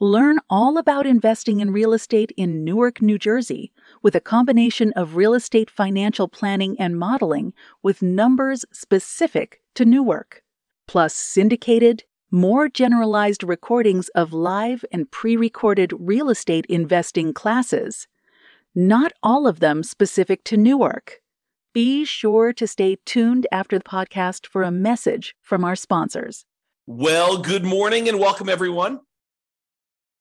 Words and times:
Learn 0.00 0.40
all 0.50 0.76
about 0.76 1.06
investing 1.06 1.60
in 1.60 1.70
real 1.70 1.92
estate 1.92 2.32
in 2.36 2.64
Newark, 2.64 3.00
New 3.00 3.16
Jersey, 3.16 3.72
with 4.02 4.16
a 4.16 4.20
combination 4.20 4.92
of 4.94 5.14
real 5.14 5.34
estate 5.34 5.70
financial 5.70 6.26
planning 6.26 6.74
and 6.80 6.98
modeling 6.98 7.52
with 7.80 8.02
numbers 8.02 8.64
specific 8.72 9.62
to 9.74 9.84
Newark, 9.84 10.42
plus 10.88 11.14
syndicated, 11.14 12.02
more 12.32 12.68
generalized 12.68 13.44
recordings 13.44 14.08
of 14.16 14.32
live 14.32 14.84
and 14.90 15.08
pre 15.12 15.36
recorded 15.36 15.92
real 15.96 16.28
estate 16.28 16.66
investing 16.68 17.32
classes, 17.32 18.08
not 18.74 19.12
all 19.22 19.46
of 19.46 19.60
them 19.60 19.84
specific 19.84 20.42
to 20.42 20.56
Newark. 20.56 21.20
Be 21.72 22.04
sure 22.04 22.52
to 22.52 22.66
stay 22.66 22.96
tuned 23.06 23.46
after 23.52 23.78
the 23.78 23.84
podcast 23.84 24.48
for 24.48 24.64
a 24.64 24.72
message 24.72 25.36
from 25.40 25.64
our 25.64 25.76
sponsors. 25.76 26.46
Well, 26.84 27.38
good 27.38 27.64
morning 27.64 28.08
and 28.08 28.18
welcome, 28.18 28.48
everyone. 28.48 28.98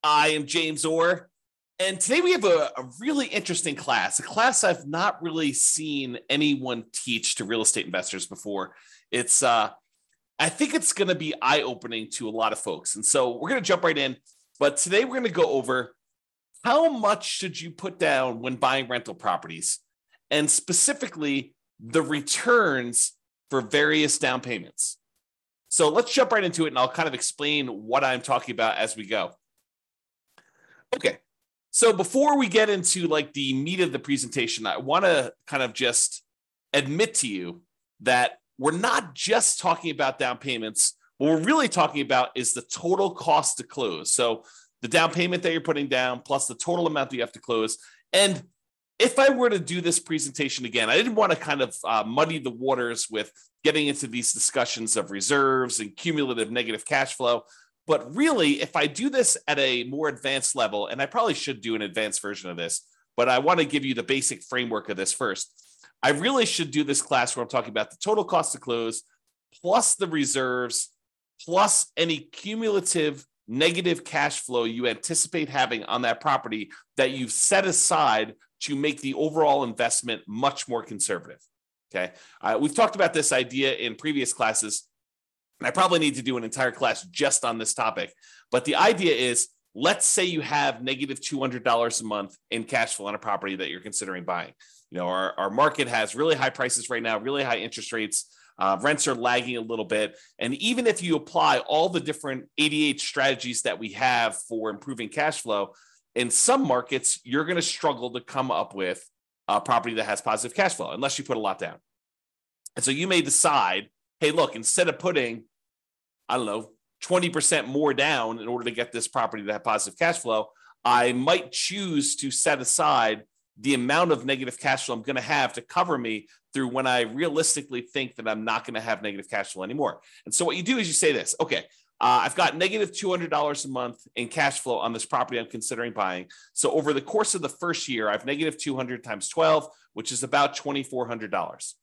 I 0.04 0.30
am 0.30 0.46
James 0.46 0.84
Orr. 0.84 1.30
And 1.80 2.00
today 2.00 2.22
we 2.22 2.34
have 2.34 2.44
a, 2.44 2.72
a, 2.78 2.90
really 3.00 3.28
interesting 3.28 3.76
class, 3.76 4.20
a 4.20 4.24
class 4.24 4.64
I've 4.64 4.86
not 4.86 5.24
really 5.24 5.54
seen 5.54 6.20
anyone 6.30 6.84
teach 6.92 7.36
to 7.36 7.46
real 7.46 7.62
estate 7.62 7.86
investors 7.86 8.28
before. 8.28 8.76
It's, 9.12 9.42
uh, 9.42 9.70
I 10.38 10.50
think 10.50 10.74
it's 10.74 10.94
going 10.94 11.08
to 11.08 11.16
be 11.16 11.34
eye 11.42 11.62
opening 11.62 12.10
to 12.16 12.28
a 12.28 12.32
lot 12.32 12.52
of 12.52 12.60
folks. 12.60 12.96
And 12.96 13.06
so 13.06 13.38
we're 13.38 13.50
going 13.50 13.62
to 13.62 13.68
jump 13.68 13.84
right 13.84 13.98
in. 13.98 14.18
But 14.60 14.78
today 14.78 15.04
we're 15.04 15.12
going 15.12 15.24
to 15.24 15.30
go 15.30 15.50
over 15.50 15.96
how 16.64 16.90
much 16.90 17.28
should 17.28 17.60
you 17.60 17.72
put 17.72 17.98
down 17.98 18.40
when 18.40 18.56
buying 18.56 18.88
rental 18.88 19.16
properties, 19.16 19.80
and 20.32 20.50
specifically 20.50 21.56
the 21.80 22.02
returns 22.02 23.14
for 23.50 23.62
various 23.62 24.18
down 24.18 24.42
payments. 24.42 24.98
So 25.70 25.90
let's 25.90 26.14
jump 26.14 26.32
right 26.32 26.44
into 26.44 26.66
it, 26.66 26.70
and 26.70 26.78
I'll 26.78 26.88
kind 26.88 27.08
of 27.08 27.14
explain 27.14 27.68
what 27.68 28.04
I'm 28.04 28.22
talking 28.22 28.54
about 28.54 28.78
as 28.78 28.96
we 28.96 29.06
go. 29.06 29.34
Okay. 30.96 31.18
So 31.72 31.92
before 31.92 32.38
we 32.38 32.48
get 32.48 32.70
into 32.70 33.08
like 33.08 33.34
the 33.34 33.54
meat 33.54 33.80
of 33.80 33.92
the 33.92 34.00
presentation, 34.00 34.68
I 34.68 34.78
want 34.78 35.06
to 35.06 35.34
kind 35.48 35.64
of 35.64 35.74
just 35.74 36.24
admit 36.72 37.16
to 37.16 37.28
you 37.28 37.62
that 38.02 38.40
we're 38.60 38.72
not 38.72 39.16
just 39.16 39.60
talking 39.60 39.92
about 39.92 40.20
down 40.20 40.38
payments. 40.38 40.96
What 41.18 41.30
we're 41.30 41.44
really 41.44 41.68
talking 41.68 42.02
about 42.02 42.30
is 42.36 42.54
the 42.54 42.62
total 42.62 43.12
cost 43.12 43.58
to 43.58 43.64
close. 43.64 44.12
So 44.14 44.44
the 44.82 44.88
down 44.88 45.12
payment 45.12 45.42
that 45.44 45.52
you're 45.52 45.62
putting 45.62 45.88
down 45.88 46.22
plus 46.22 46.48
the 46.48 46.56
total 46.56 46.86
amount 46.86 47.10
that 47.10 47.16
you 47.16 47.22
have 47.22 47.32
to 47.32 47.40
close. 47.40 47.78
And 48.12 48.44
if 49.00 49.18
I 49.18 49.30
were 49.32 49.50
to 49.50 49.60
do 49.60 49.82
this 49.82 50.00
presentation 50.00 50.66
again, 50.66 50.90
I 50.90 50.98
didn't 50.98 51.16
want 51.16 51.32
to 51.32 51.38
kind 51.38 51.62
of 51.62 51.76
uh, 51.84 52.04
muddy 52.06 52.38
the 52.38 52.52
waters 52.52 53.08
with 53.10 53.32
getting 53.64 53.88
into 53.88 54.08
these 54.08 54.34
discussions 54.34 54.96
of 54.96 55.10
reserves 55.10 55.80
and 55.80 55.96
cumulative 55.96 56.52
negative 56.52 56.86
cash 56.86 57.16
flow. 57.16 57.44
But 57.86 58.16
really, 58.16 58.62
if 58.62 58.76
I 58.76 58.88
do 58.88 59.10
this 59.10 59.38
at 59.48 59.60
a 59.60 59.84
more 59.84 60.08
advanced 60.08 60.56
level, 60.56 60.88
and 60.88 61.02
I 61.02 61.06
probably 61.06 61.34
should 61.34 61.62
do 61.62 61.76
an 61.76 61.82
advanced 61.82 62.22
version 62.22 62.50
of 62.50 62.58
this, 62.58 62.88
but 63.18 63.30
I 63.30 63.40
want 63.40 63.60
to 63.60 63.66
give 63.66 63.86
you 63.86 63.94
the 63.94 64.04
basic 64.04 64.42
framework 64.44 64.90
of 64.90 64.98
this 64.98 65.14
first. 65.14 65.52
I 66.02 66.10
really 66.10 66.46
should 66.46 66.72
do 66.72 66.84
this 66.84 67.02
class 67.02 67.36
where 67.36 67.44
I'm 67.44 67.50
talking 67.50 67.70
about 67.70 67.92
the 67.92 67.98
total 68.02 68.24
cost 68.24 68.54
to 68.54 68.58
close, 68.58 69.04
plus 69.62 69.96
the 69.96 70.08
reserves, 70.08 70.90
plus 71.46 71.92
any 71.98 72.20
cumulative 72.20 73.26
negative 73.48 74.04
cash 74.04 74.40
flow 74.40 74.64
you 74.64 74.88
anticipate 74.88 75.50
having 75.50 75.84
on 75.84 76.04
that 76.04 76.22
property 76.22 76.72
that 76.96 77.12
you've 77.12 77.32
set 77.32 77.66
aside 77.66 78.34
to 78.62 78.76
make 78.76 79.02
the 79.02 79.14
overall 79.16 79.64
investment 79.64 80.22
much 80.28 80.68
more 80.70 80.82
conservative. 80.82 81.40
Okay. 81.94 82.14
Uh, 82.42 82.58
we've 82.60 82.74
talked 82.74 82.96
about 82.96 83.14
this 83.14 83.32
idea 83.32 83.74
in 83.74 83.96
previous 83.96 84.34
classes 84.34 84.88
I 85.62 85.72
probably 85.72 86.00
need 86.00 86.16
to 86.16 86.22
do 86.22 86.38
an 86.38 86.44
entire 86.44 86.72
class 86.72 87.04
just 87.04 87.46
on 87.46 87.58
this 87.58 87.74
topic. 87.74 88.14
But 88.52 88.66
the 88.66 88.76
idea 88.76 89.14
is 89.14 89.50
let's 89.76 90.06
say 90.06 90.26
you 90.26 90.42
have 90.42 90.84
negative 90.84 91.20
$200 91.20 92.02
a 92.02 92.06
month 92.06 92.38
in 92.52 92.64
cash 92.64 92.96
flow 92.96 93.08
on 93.08 93.16
a 93.16 93.20
property 93.20 93.56
that 93.56 93.70
you're 93.70 93.82
considering 93.82 94.24
buying. 94.24 94.54
You 94.92 95.00
know, 95.00 95.08
our, 95.08 95.34
our 95.38 95.50
market 95.50 95.88
has 95.88 96.14
really 96.14 96.36
high 96.36 96.52
prices 96.52 96.90
right 96.90 97.02
now, 97.02 97.18
really 97.18 97.44
high 97.44 97.58
interest 97.58 97.92
rates. 97.92 98.32
Uh, 98.60 98.78
rents 98.82 99.08
are 99.08 99.16
lagging 99.16 99.58
a 99.58 99.62
little 99.62 99.86
bit. 99.86 100.16
And 100.38 100.54
even 100.56 100.86
if 100.86 101.02
you 101.02 101.16
apply 101.16 101.60
all 101.60 101.90
the 101.90 102.00
different 102.00 102.46
88 102.60 103.02
strategies 103.02 103.64
that 103.64 103.80
we 103.80 103.94
have 103.94 104.38
for 104.38 104.70
improving 104.70 105.10
cash 105.10 105.42
flow, 105.42 105.74
in 106.14 106.30
some 106.30 106.68
markets, 106.68 107.20
you're 107.24 107.46
going 107.46 107.56
to 107.56 107.64
struggle 107.64 108.12
to 108.12 108.22
come 108.22 108.52
up 108.52 108.76
with 108.76 109.04
a 109.48 109.60
property 109.60 109.96
that 109.96 110.04
has 110.04 110.22
positive 110.22 110.56
cash 110.56 110.76
flow 110.76 110.92
unless 110.92 111.18
you 111.18 111.26
put 111.26 111.38
a 111.38 111.40
lot 111.40 111.58
down. 111.58 111.78
And 112.76 112.86
so 112.86 112.92
you 112.92 113.08
may 113.08 113.22
decide, 113.22 113.90
hey, 114.24 114.32
look, 114.32 114.56
instead 114.56 114.88
of 114.88 114.98
putting 115.00 115.44
I 116.30 116.38
don't 116.38 116.46
know, 116.46 116.70
20% 117.04 117.68
more 117.68 117.94
down 117.94 118.40
in 118.40 118.48
order 118.48 118.64
to 118.64 118.72
get 118.72 118.92
this 118.92 119.08
property 119.08 119.44
to 119.44 119.52
have 119.52 119.64
positive 119.64 120.00
cash 120.00 120.20
flow, 120.20 120.48
I 120.86 121.12
might 121.12 121.52
choose 121.52 122.16
to 122.18 122.32
set 122.32 122.62
aside 122.62 123.24
the 123.60 123.74
amount 123.74 124.12
of 124.12 124.26
negative 124.26 124.58
cash 124.58 124.86
flow 124.86 124.96
I'm 124.96 125.02
going 125.02 125.18
to 125.18 125.22
have 125.22 125.54
to 125.54 125.62
cover 125.62 125.98
me 125.98 126.28
through 126.54 126.70
when 126.70 126.88
I 126.88 127.02
realistically 127.02 127.82
think 127.82 128.16
that 128.16 128.28
I'm 128.28 128.46
not 128.46 128.66
going 128.66 128.76
to 128.76 128.82
have 128.82 129.02
negative 129.02 129.30
cash 129.30 129.52
flow 129.52 129.64
anymore. 129.64 130.00
And 130.26 130.34
so 130.34 130.46
what 130.46 130.56
you 130.56 130.64
do 130.64 130.78
is 130.78 130.88
you 130.88 130.94
say 130.94 131.12
this, 131.12 131.36
okay, 131.42 131.66
uh, 132.02 132.22
I've 132.24 132.36
got 132.36 132.58
negative 132.58 132.92
$200 132.92 133.66
a 133.66 133.68
month 133.68 133.98
in 134.16 134.28
cash 134.28 134.60
flow 134.62 134.78
on 134.78 134.94
this 134.94 135.06
property 135.06 135.40
I'm 135.40 135.48
considering 135.48 135.94
buying. 135.94 136.28
So 136.54 136.72
over 136.72 136.94
the 136.94 137.02
course 137.02 137.36
of 137.36 137.42
the 137.42 137.50
first 137.50 137.88
year, 137.88 138.10
I 138.10 138.14
have 138.14 138.26
negative 138.26 138.58
200 138.58 139.04
times 139.04 139.30
12, 139.30 139.68
which 139.94 140.12
is 140.12 140.24
about 140.24 140.56
$2,400. 140.56 141.74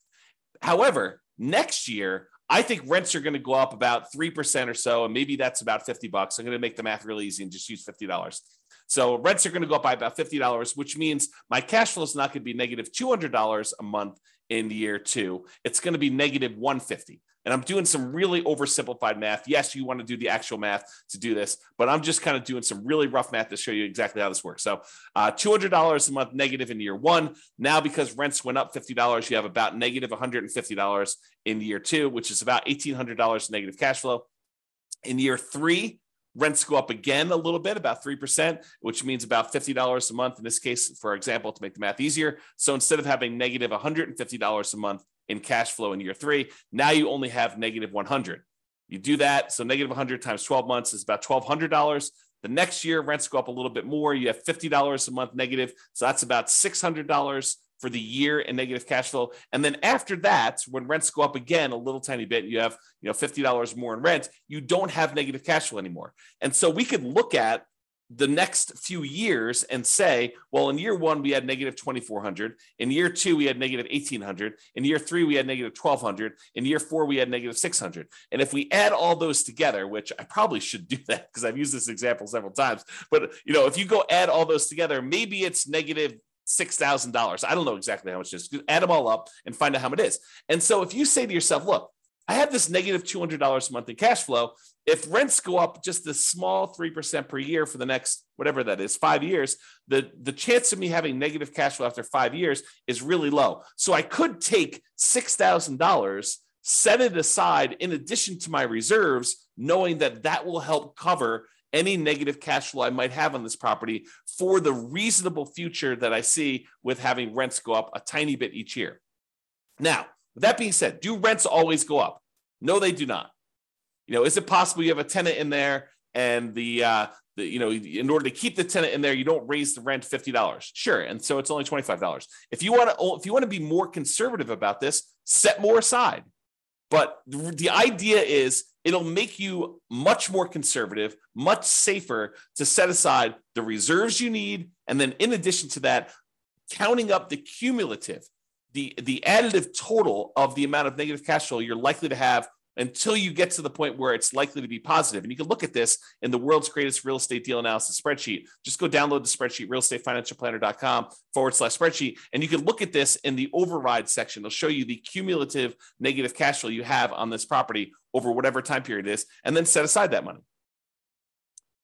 However, 0.63 1.21
next 1.41 1.89
year, 1.89 2.29
I 2.49 2.63
think 2.63 2.83
rents 2.87 3.15
are 3.15 3.21
going 3.21 3.33
to 3.33 3.39
go 3.41 3.55
up 3.55 3.73
about 3.73 4.13
3% 4.13 4.69
or 4.69 4.75
so, 4.75 5.05
and 5.05 5.15
maybe 5.15 5.37
that's 5.37 5.63
about 5.63 5.87
50 5.87 6.09
bucks. 6.09 6.39
I'm 6.39 6.45
going 6.45 6.57
to 6.57 6.61
make 6.61 6.77
the 6.77 6.83
math 6.83 7.05
really 7.05 7.27
easy 7.27 7.43
and 7.43 7.51
just 7.51 7.69
use 7.69 7.85
$50. 7.85 8.41
So 8.87 9.19
rents 9.19 9.47
are 9.47 9.51
going 9.51 9.63
to 9.63 9.69
go 9.69 9.77
up 9.77 9.85
by 9.85 9.93
about 9.93 10.17
$50, 10.17 10.77
which 10.77 10.99
means 10.99 11.29
my 11.49 11.61
cash 11.61 11.93
flow 11.93 12.03
is 12.03 12.17
not 12.17 12.33
going 12.33 12.43
to 12.43 12.45
be 12.45 12.55
negative 12.55 12.91
$200 12.93 13.73
a 13.79 13.83
month 13.83 14.19
in 14.49 14.69
year 14.71 14.99
two. 14.99 15.47
It's 15.65 15.81
going 15.81 15.93
to 15.93 15.99
be 15.99 16.11
negative 16.11 16.57
150. 16.57 17.21
And 17.45 17.55
I'm 17.55 17.63
doing 17.63 17.85
some 17.85 18.13
really 18.13 18.43
oversimplified 18.43 19.19
math. 19.19 19.45
Yes, 19.47 19.75
you 19.75 19.85
want 19.85 20.01
to 20.01 20.05
do 20.05 20.17
the 20.17 20.29
actual 20.29 20.59
math 20.59 20.85
to 21.11 21.19
do 21.19 21.35
this, 21.35 21.57
but 21.79 21.89
I'm 21.89 22.03
just 22.03 22.21
kind 22.23 22.37
of 22.37 22.45
doing 22.45 22.63
some 22.63 22.87
really 22.87 23.07
rough 23.07 23.33
math 23.33 23.49
to 23.49 23.57
show 23.57 23.73
you 23.73 23.85
exactly 23.85 24.21
how 24.21 24.29
this 24.29 24.45
works. 24.45 24.63
So, 24.63 24.83
uh, 25.17 25.31
$200 25.31 26.09
a 26.09 26.13
month 26.13 26.33
negative 26.35 26.71
in 26.71 26.81
year 26.81 26.97
one. 26.97 27.35
Now, 27.59 27.81
because 27.81 28.17
rents 28.17 28.45
went 28.45 28.59
up 28.59 28.75
$50, 28.75 29.31
you 29.31 29.37
have 29.37 29.47
about 29.47 29.77
negative 29.77 30.11
$150 30.11 31.15
in 31.47 31.61
year 31.61 31.79
two, 31.79 32.09
which 32.11 32.31
is 32.31 32.43
about 32.43 32.67
$1,800 32.67 33.51
negative 33.51 33.79
cash 33.79 34.01
flow. 34.01 34.25
In 35.05 35.19
year 35.19 35.39
three, 35.39 36.01
rents 36.35 36.65
go 36.65 36.77
up 36.77 36.91
again 36.91 37.31
a 37.31 37.37
little 37.37 37.59
bit, 37.59 37.77
about 37.77 38.05
3%, 38.05 38.63
which 38.81 39.05
means 39.05 39.25
about 39.25 39.53
$50 39.53 40.11
a 40.11 40.15
month. 40.15 40.39
In 40.39 40.45
this 40.45 40.59
case, 40.59 40.97
for 40.99 41.15
example, 41.15 41.53
to 41.53 41.63
make 41.63 41.75
the 41.75 41.81
math 41.81 42.01
easier. 42.01 42.39
So 42.57 42.75
instead 42.75 42.99
of 42.99 43.07
having 43.07 43.37
negative 43.37 43.71
$150 43.71 44.75
a 44.75 44.77
month, 44.77 45.03
in 45.31 45.41
cash 45.41 45.73
flow 45.73 45.93
in 45.93 46.01
year 46.01 46.15
three. 46.15 46.51
Now 46.73 46.91
you 46.91 47.09
only 47.09 47.29
have 47.31 47.59
negative 47.59 47.93
100. 47.93 48.43
You 48.89 48.99
do 48.99 49.17
that. 49.19 49.53
So 49.53 49.65
negative 49.65 49.91
100 49.91 50.21
times 50.21 50.43
12 50.43 50.67
months 50.67 50.93
is 50.93 51.03
about 51.03 51.25
$1,200. 51.25 52.11
The 52.43 52.49
next 52.49 52.85
year, 52.85 53.01
rents 53.01 53.29
go 53.29 53.39
up 53.39 53.49
a 53.49 53.53
little 53.53 53.71
bit 53.71 53.87
more. 53.87 54.15
You 54.15 54.29
have 54.29 54.43
$50 54.43 55.09
a 55.09 55.11
month 55.11 55.35
negative. 55.35 55.73
So 55.93 56.07
that's 56.07 56.23
about 56.23 56.47
$600 56.47 57.57
for 57.79 57.89
the 57.89 58.01
year 58.01 58.41
in 58.41 58.57
negative 58.57 58.87
cash 58.87 59.11
flow. 59.11 59.33
And 59.53 59.65
then 59.65 59.77
after 59.83 60.17
that, 60.17 60.61
when 60.69 60.87
rents 60.87 61.11
go 61.11 61.23
up 61.23 61.35
again 61.35 61.73
a 61.73 61.77
little 61.77 62.01
tiny 62.01 62.27
bit, 62.27 62.45
you 62.45 62.61
have 62.61 62.77
you 63.01 63.09
know 63.09 63.15
$50 63.15 63.77
more 63.77 63.95
in 63.95 64.01
rent, 64.01 64.29
you 64.49 64.61
don't 64.61 64.91
have 64.91 65.15
negative 65.15 65.45
cash 65.45 65.71
flow 65.71 65.79
anymore. 65.79 66.13
And 66.41 66.55
so 66.55 66.69
we 66.69 66.85
could 66.85 67.03
look 67.03 67.35
at 67.35 67.65
the 68.15 68.27
next 68.27 68.77
few 68.77 69.03
years 69.03 69.63
and 69.65 69.87
say, 69.87 70.35
well, 70.51 70.69
in 70.69 70.79
year 70.79 70.97
one, 70.97 71.23
we 71.23 71.31
had 71.31 71.47
negative 71.47 71.77
2,400. 71.77 72.57
In 72.79 72.91
year 72.91 73.09
two, 73.09 73.37
we 73.37 73.47
had 73.47 73.59
negative 73.59 73.87
1,800. 73.91 74.55
In 74.75 74.85
year 74.85 74.99
three, 74.99 75.23
we 75.23 75.37
had 75.37 75.47
negative 75.47 75.73
1,200. 75.81 76.33
In 76.57 76.65
year 76.65 76.81
four, 76.81 77.07
we 77.07 77.17
had 77.17 77.31
negative 77.31 77.57
600. 77.57 78.09
And 78.33 78.43
if 78.43 78.53
we 78.53 78.69
add 78.73 78.93
all 78.93 79.15
those 79.15 79.45
together, 79.45 79.87
which 79.87 80.13
I 80.19 80.25
probably 80.25 80.59
should 80.61 80.89
do 80.89 80.99
that 81.07 81.29
because 81.29 81.45
I've 81.45 81.59
used 81.59 81.73
this 81.73 81.89
example 81.89 82.27
several 82.27 82.53
times, 82.53 82.85
but 83.11 83.33
you 83.45 83.55
know, 83.55 83.67
if 83.67 83.79
you 83.79 83.85
go 83.85 84.05
add 84.11 84.29
all 84.29 84.45
those 84.45 84.67
together, 84.67 85.01
maybe 85.01 85.45
it's 85.45 85.69
negative 85.69 86.15
$6,000. 86.49 87.45
I 87.47 87.55
don't 87.55 87.65
know 87.65 87.77
exactly 87.77 88.11
how 88.11 88.19
much 88.19 88.33
it 88.33 88.37
is. 88.37 88.51
Add 88.69 88.83
them 88.83 88.91
all 88.91 89.09
up 89.09 89.29
and 89.47 89.55
find 89.55 89.77
out 89.77 89.83
how 89.83 89.89
much 89.89 90.01
it 90.01 90.07
is. 90.07 90.19
And 90.49 90.61
so 90.61 90.83
if 90.83 90.93
you 90.95 91.05
say 91.05 91.27
to 91.27 91.33
yourself, 91.33 91.65
look, 91.65 91.93
I 92.31 92.35
have 92.35 92.53
this 92.53 92.71
negative 92.71 93.03
$200 93.03 93.41
a 93.41 93.73
month 93.73 93.89
in 93.89 93.97
cash 93.97 94.23
flow. 94.23 94.53
If 94.87 95.13
rents 95.13 95.41
go 95.41 95.57
up 95.57 95.83
just 95.83 96.07
a 96.07 96.15
small 96.15 96.73
3% 96.73 97.29
per 97.29 97.39
year 97.39 97.67
for 97.67 97.79
the 97.79 97.87
next, 97.87 98.25
whatever 98.37 98.63
that 98.63 98.81
is, 98.81 98.97
five 98.97 99.25
years, 99.25 99.57
the, 99.89 100.13
the 100.23 100.31
chance 100.31 100.73
of 100.73 100.79
me 100.79 100.87
having 100.87 101.19
negative 101.19 101.53
cash 101.53 101.79
flow 101.79 101.89
after 101.89 102.05
five 102.05 102.33
years 102.33 102.63
is 102.87 103.03
really 103.03 103.31
low. 103.31 103.63
So 103.75 103.95
I 103.95 104.03
could 104.03 104.41
take 104.41 104.81
$6,000, 104.97 106.37
set 106.63 107.01
it 107.01 107.17
aside 107.17 107.77
in 107.81 107.91
addition 107.91 108.39
to 108.39 108.51
my 108.53 108.63
reserves, 108.63 109.49
knowing 109.57 109.99
that 109.99 110.23
that 110.23 110.47
will 110.47 110.61
help 110.61 110.97
cover 110.97 111.49
any 111.73 111.97
negative 111.97 112.39
cash 112.39 112.71
flow 112.71 112.85
I 112.85 112.91
might 112.91 113.11
have 113.11 113.35
on 113.35 113.43
this 113.43 113.57
property 113.57 114.07
for 114.39 114.61
the 114.61 114.73
reasonable 114.73 115.47
future 115.47 115.97
that 115.97 116.13
I 116.13 116.21
see 116.21 116.69
with 116.85 117.01
having 117.01 117.35
rents 117.35 117.59
go 117.59 117.73
up 117.73 117.91
a 117.93 117.99
tiny 117.99 118.37
bit 118.37 118.55
each 118.55 118.77
year. 118.77 119.01
Now, 119.81 120.07
with 120.35 120.43
that 120.43 120.59
being 120.59 120.73
said, 120.73 121.01
do 121.01 121.17
rents 121.17 121.45
always 121.45 121.83
go 121.83 121.99
up? 121.99 122.20
No, 122.61 122.79
they 122.79 122.93
do 122.93 123.07
not. 123.07 123.31
You 124.07 124.15
know, 124.15 124.25
is 124.25 124.37
it 124.37 124.47
possible 124.47 124.83
you 124.83 124.91
have 124.91 124.99
a 124.99 125.05
tenant 125.05 125.37
in 125.37 125.51
there 125.51 125.89
and 126.15 126.55
the, 126.55 126.85
uh, 126.85 127.07
the 127.37 127.45
you 127.45 127.59
know, 127.59 127.71
in 127.71 128.11
order 128.11 128.25
to 128.25 128.31
keep 128.31 128.57
the 128.57 128.65
tenant 128.65 128.93
in 128.93 129.01
there, 129.01 129.13
you 129.13 129.25
don't 129.25 129.49
raise 129.49 129.75
the 129.75 129.81
rent 129.81 130.05
fifty 130.05 130.33
dollars? 130.33 130.71
Sure, 130.75 131.01
and 131.01 131.23
so 131.23 131.39
it's 131.39 131.51
only 131.51 131.65
twenty 131.65 131.83
five 131.83 132.01
dollars. 132.01 132.27
If 132.51 132.63
you 132.63 132.73
want 132.73 132.91
to, 132.91 133.19
if 133.19 133.25
you 133.25 133.33
want 133.33 133.45
to 133.45 133.49
be 133.49 133.61
more 133.61 133.87
conservative 133.87 134.51
about 134.51 134.81
this, 134.81 135.05
set 135.25 135.61
more 135.61 135.79
aside. 135.79 136.25
But 136.91 137.19
the 137.27 137.71
idea 137.71 138.21
is 138.21 138.65
it'll 138.83 139.05
make 139.05 139.39
you 139.39 139.81
much 139.89 140.29
more 140.29 140.49
conservative, 140.49 141.15
much 141.37 141.65
safer 141.65 142.35
to 142.57 142.67
set 142.67 142.89
aside 142.89 143.37
the 143.55 143.63
reserves 143.63 144.21
you 144.21 144.29
need. 144.29 144.71
And 144.89 145.01
then, 145.01 145.13
in 145.21 145.33
addition 145.33 145.69
to 145.71 145.81
that, 145.81 146.11
counting 146.73 147.13
up 147.13 147.29
the 147.29 147.37
cumulative, 147.37 148.25
the, 148.73 148.95
the 149.03 149.23
additive 149.27 149.77
total 149.77 150.33
of 150.37 150.55
the 150.55 150.65
amount 150.65 150.89
of 150.89 150.97
negative 150.97 151.25
cash 151.25 151.49
flow 151.49 151.59
you're 151.59 151.77
likely 151.77 152.09
to 152.09 152.17
have 152.17 152.49
until 152.77 153.17
you 153.17 153.33
get 153.33 153.51
to 153.51 153.63
the 153.63 153.71
point 153.71 153.99
where 153.99 154.15
it's 154.15 154.33
likely 154.33 154.63
to 154.63 154.69
be 154.69 154.79
positive. 154.79 155.25
And 155.25 155.31
you 155.31 155.37
can 155.37 155.49
look 155.49 155.63
at 155.63 155.73
this 155.73 155.99
in 156.23 156.31
the 156.31 156.39
world's 156.39 156.69
greatest 156.69 157.05
real 157.05 157.17
estate 157.17 157.45
deal 157.45 157.59
analysis 157.59 158.01
spreadsheet. 158.01 158.47
Just 158.65 158.79
go 158.79 158.89
download 158.89 159.23
the 159.23 159.29
spreadsheet, 159.29 159.69
realestatefinancialplanner.com 159.69 161.09
forward 161.35 161.55
slash 161.55 161.77
spreadsheet. 161.77 162.19
And 162.33 162.43
you 162.43 162.49
can 162.49 162.65
look 162.65 162.81
at 162.81 162.93
this 162.93 163.17
in 163.17 163.37
the 163.37 163.51
override 163.53 164.09
section. 164.09 164.41
It'll 164.41 164.51
show 164.51 164.69
you 164.69 164.85
the 164.85 164.97
cumulative 164.97 165.75
negative 165.99 166.35
cash 166.35 166.61
flow 166.61 166.71
you 166.71 166.85
have 166.85 167.13
on 167.13 167.29
this 167.29 167.45
property 167.45 167.93
over 168.15 168.33
whatever 168.33 168.63
time 168.63 168.83
period 168.83 169.07
it 169.07 169.13
is, 169.13 169.27
and 169.45 169.57
then 169.57 169.67
set 169.67 169.85
aside 169.85 170.13
that 170.13 170.25
money. 170.25 170.41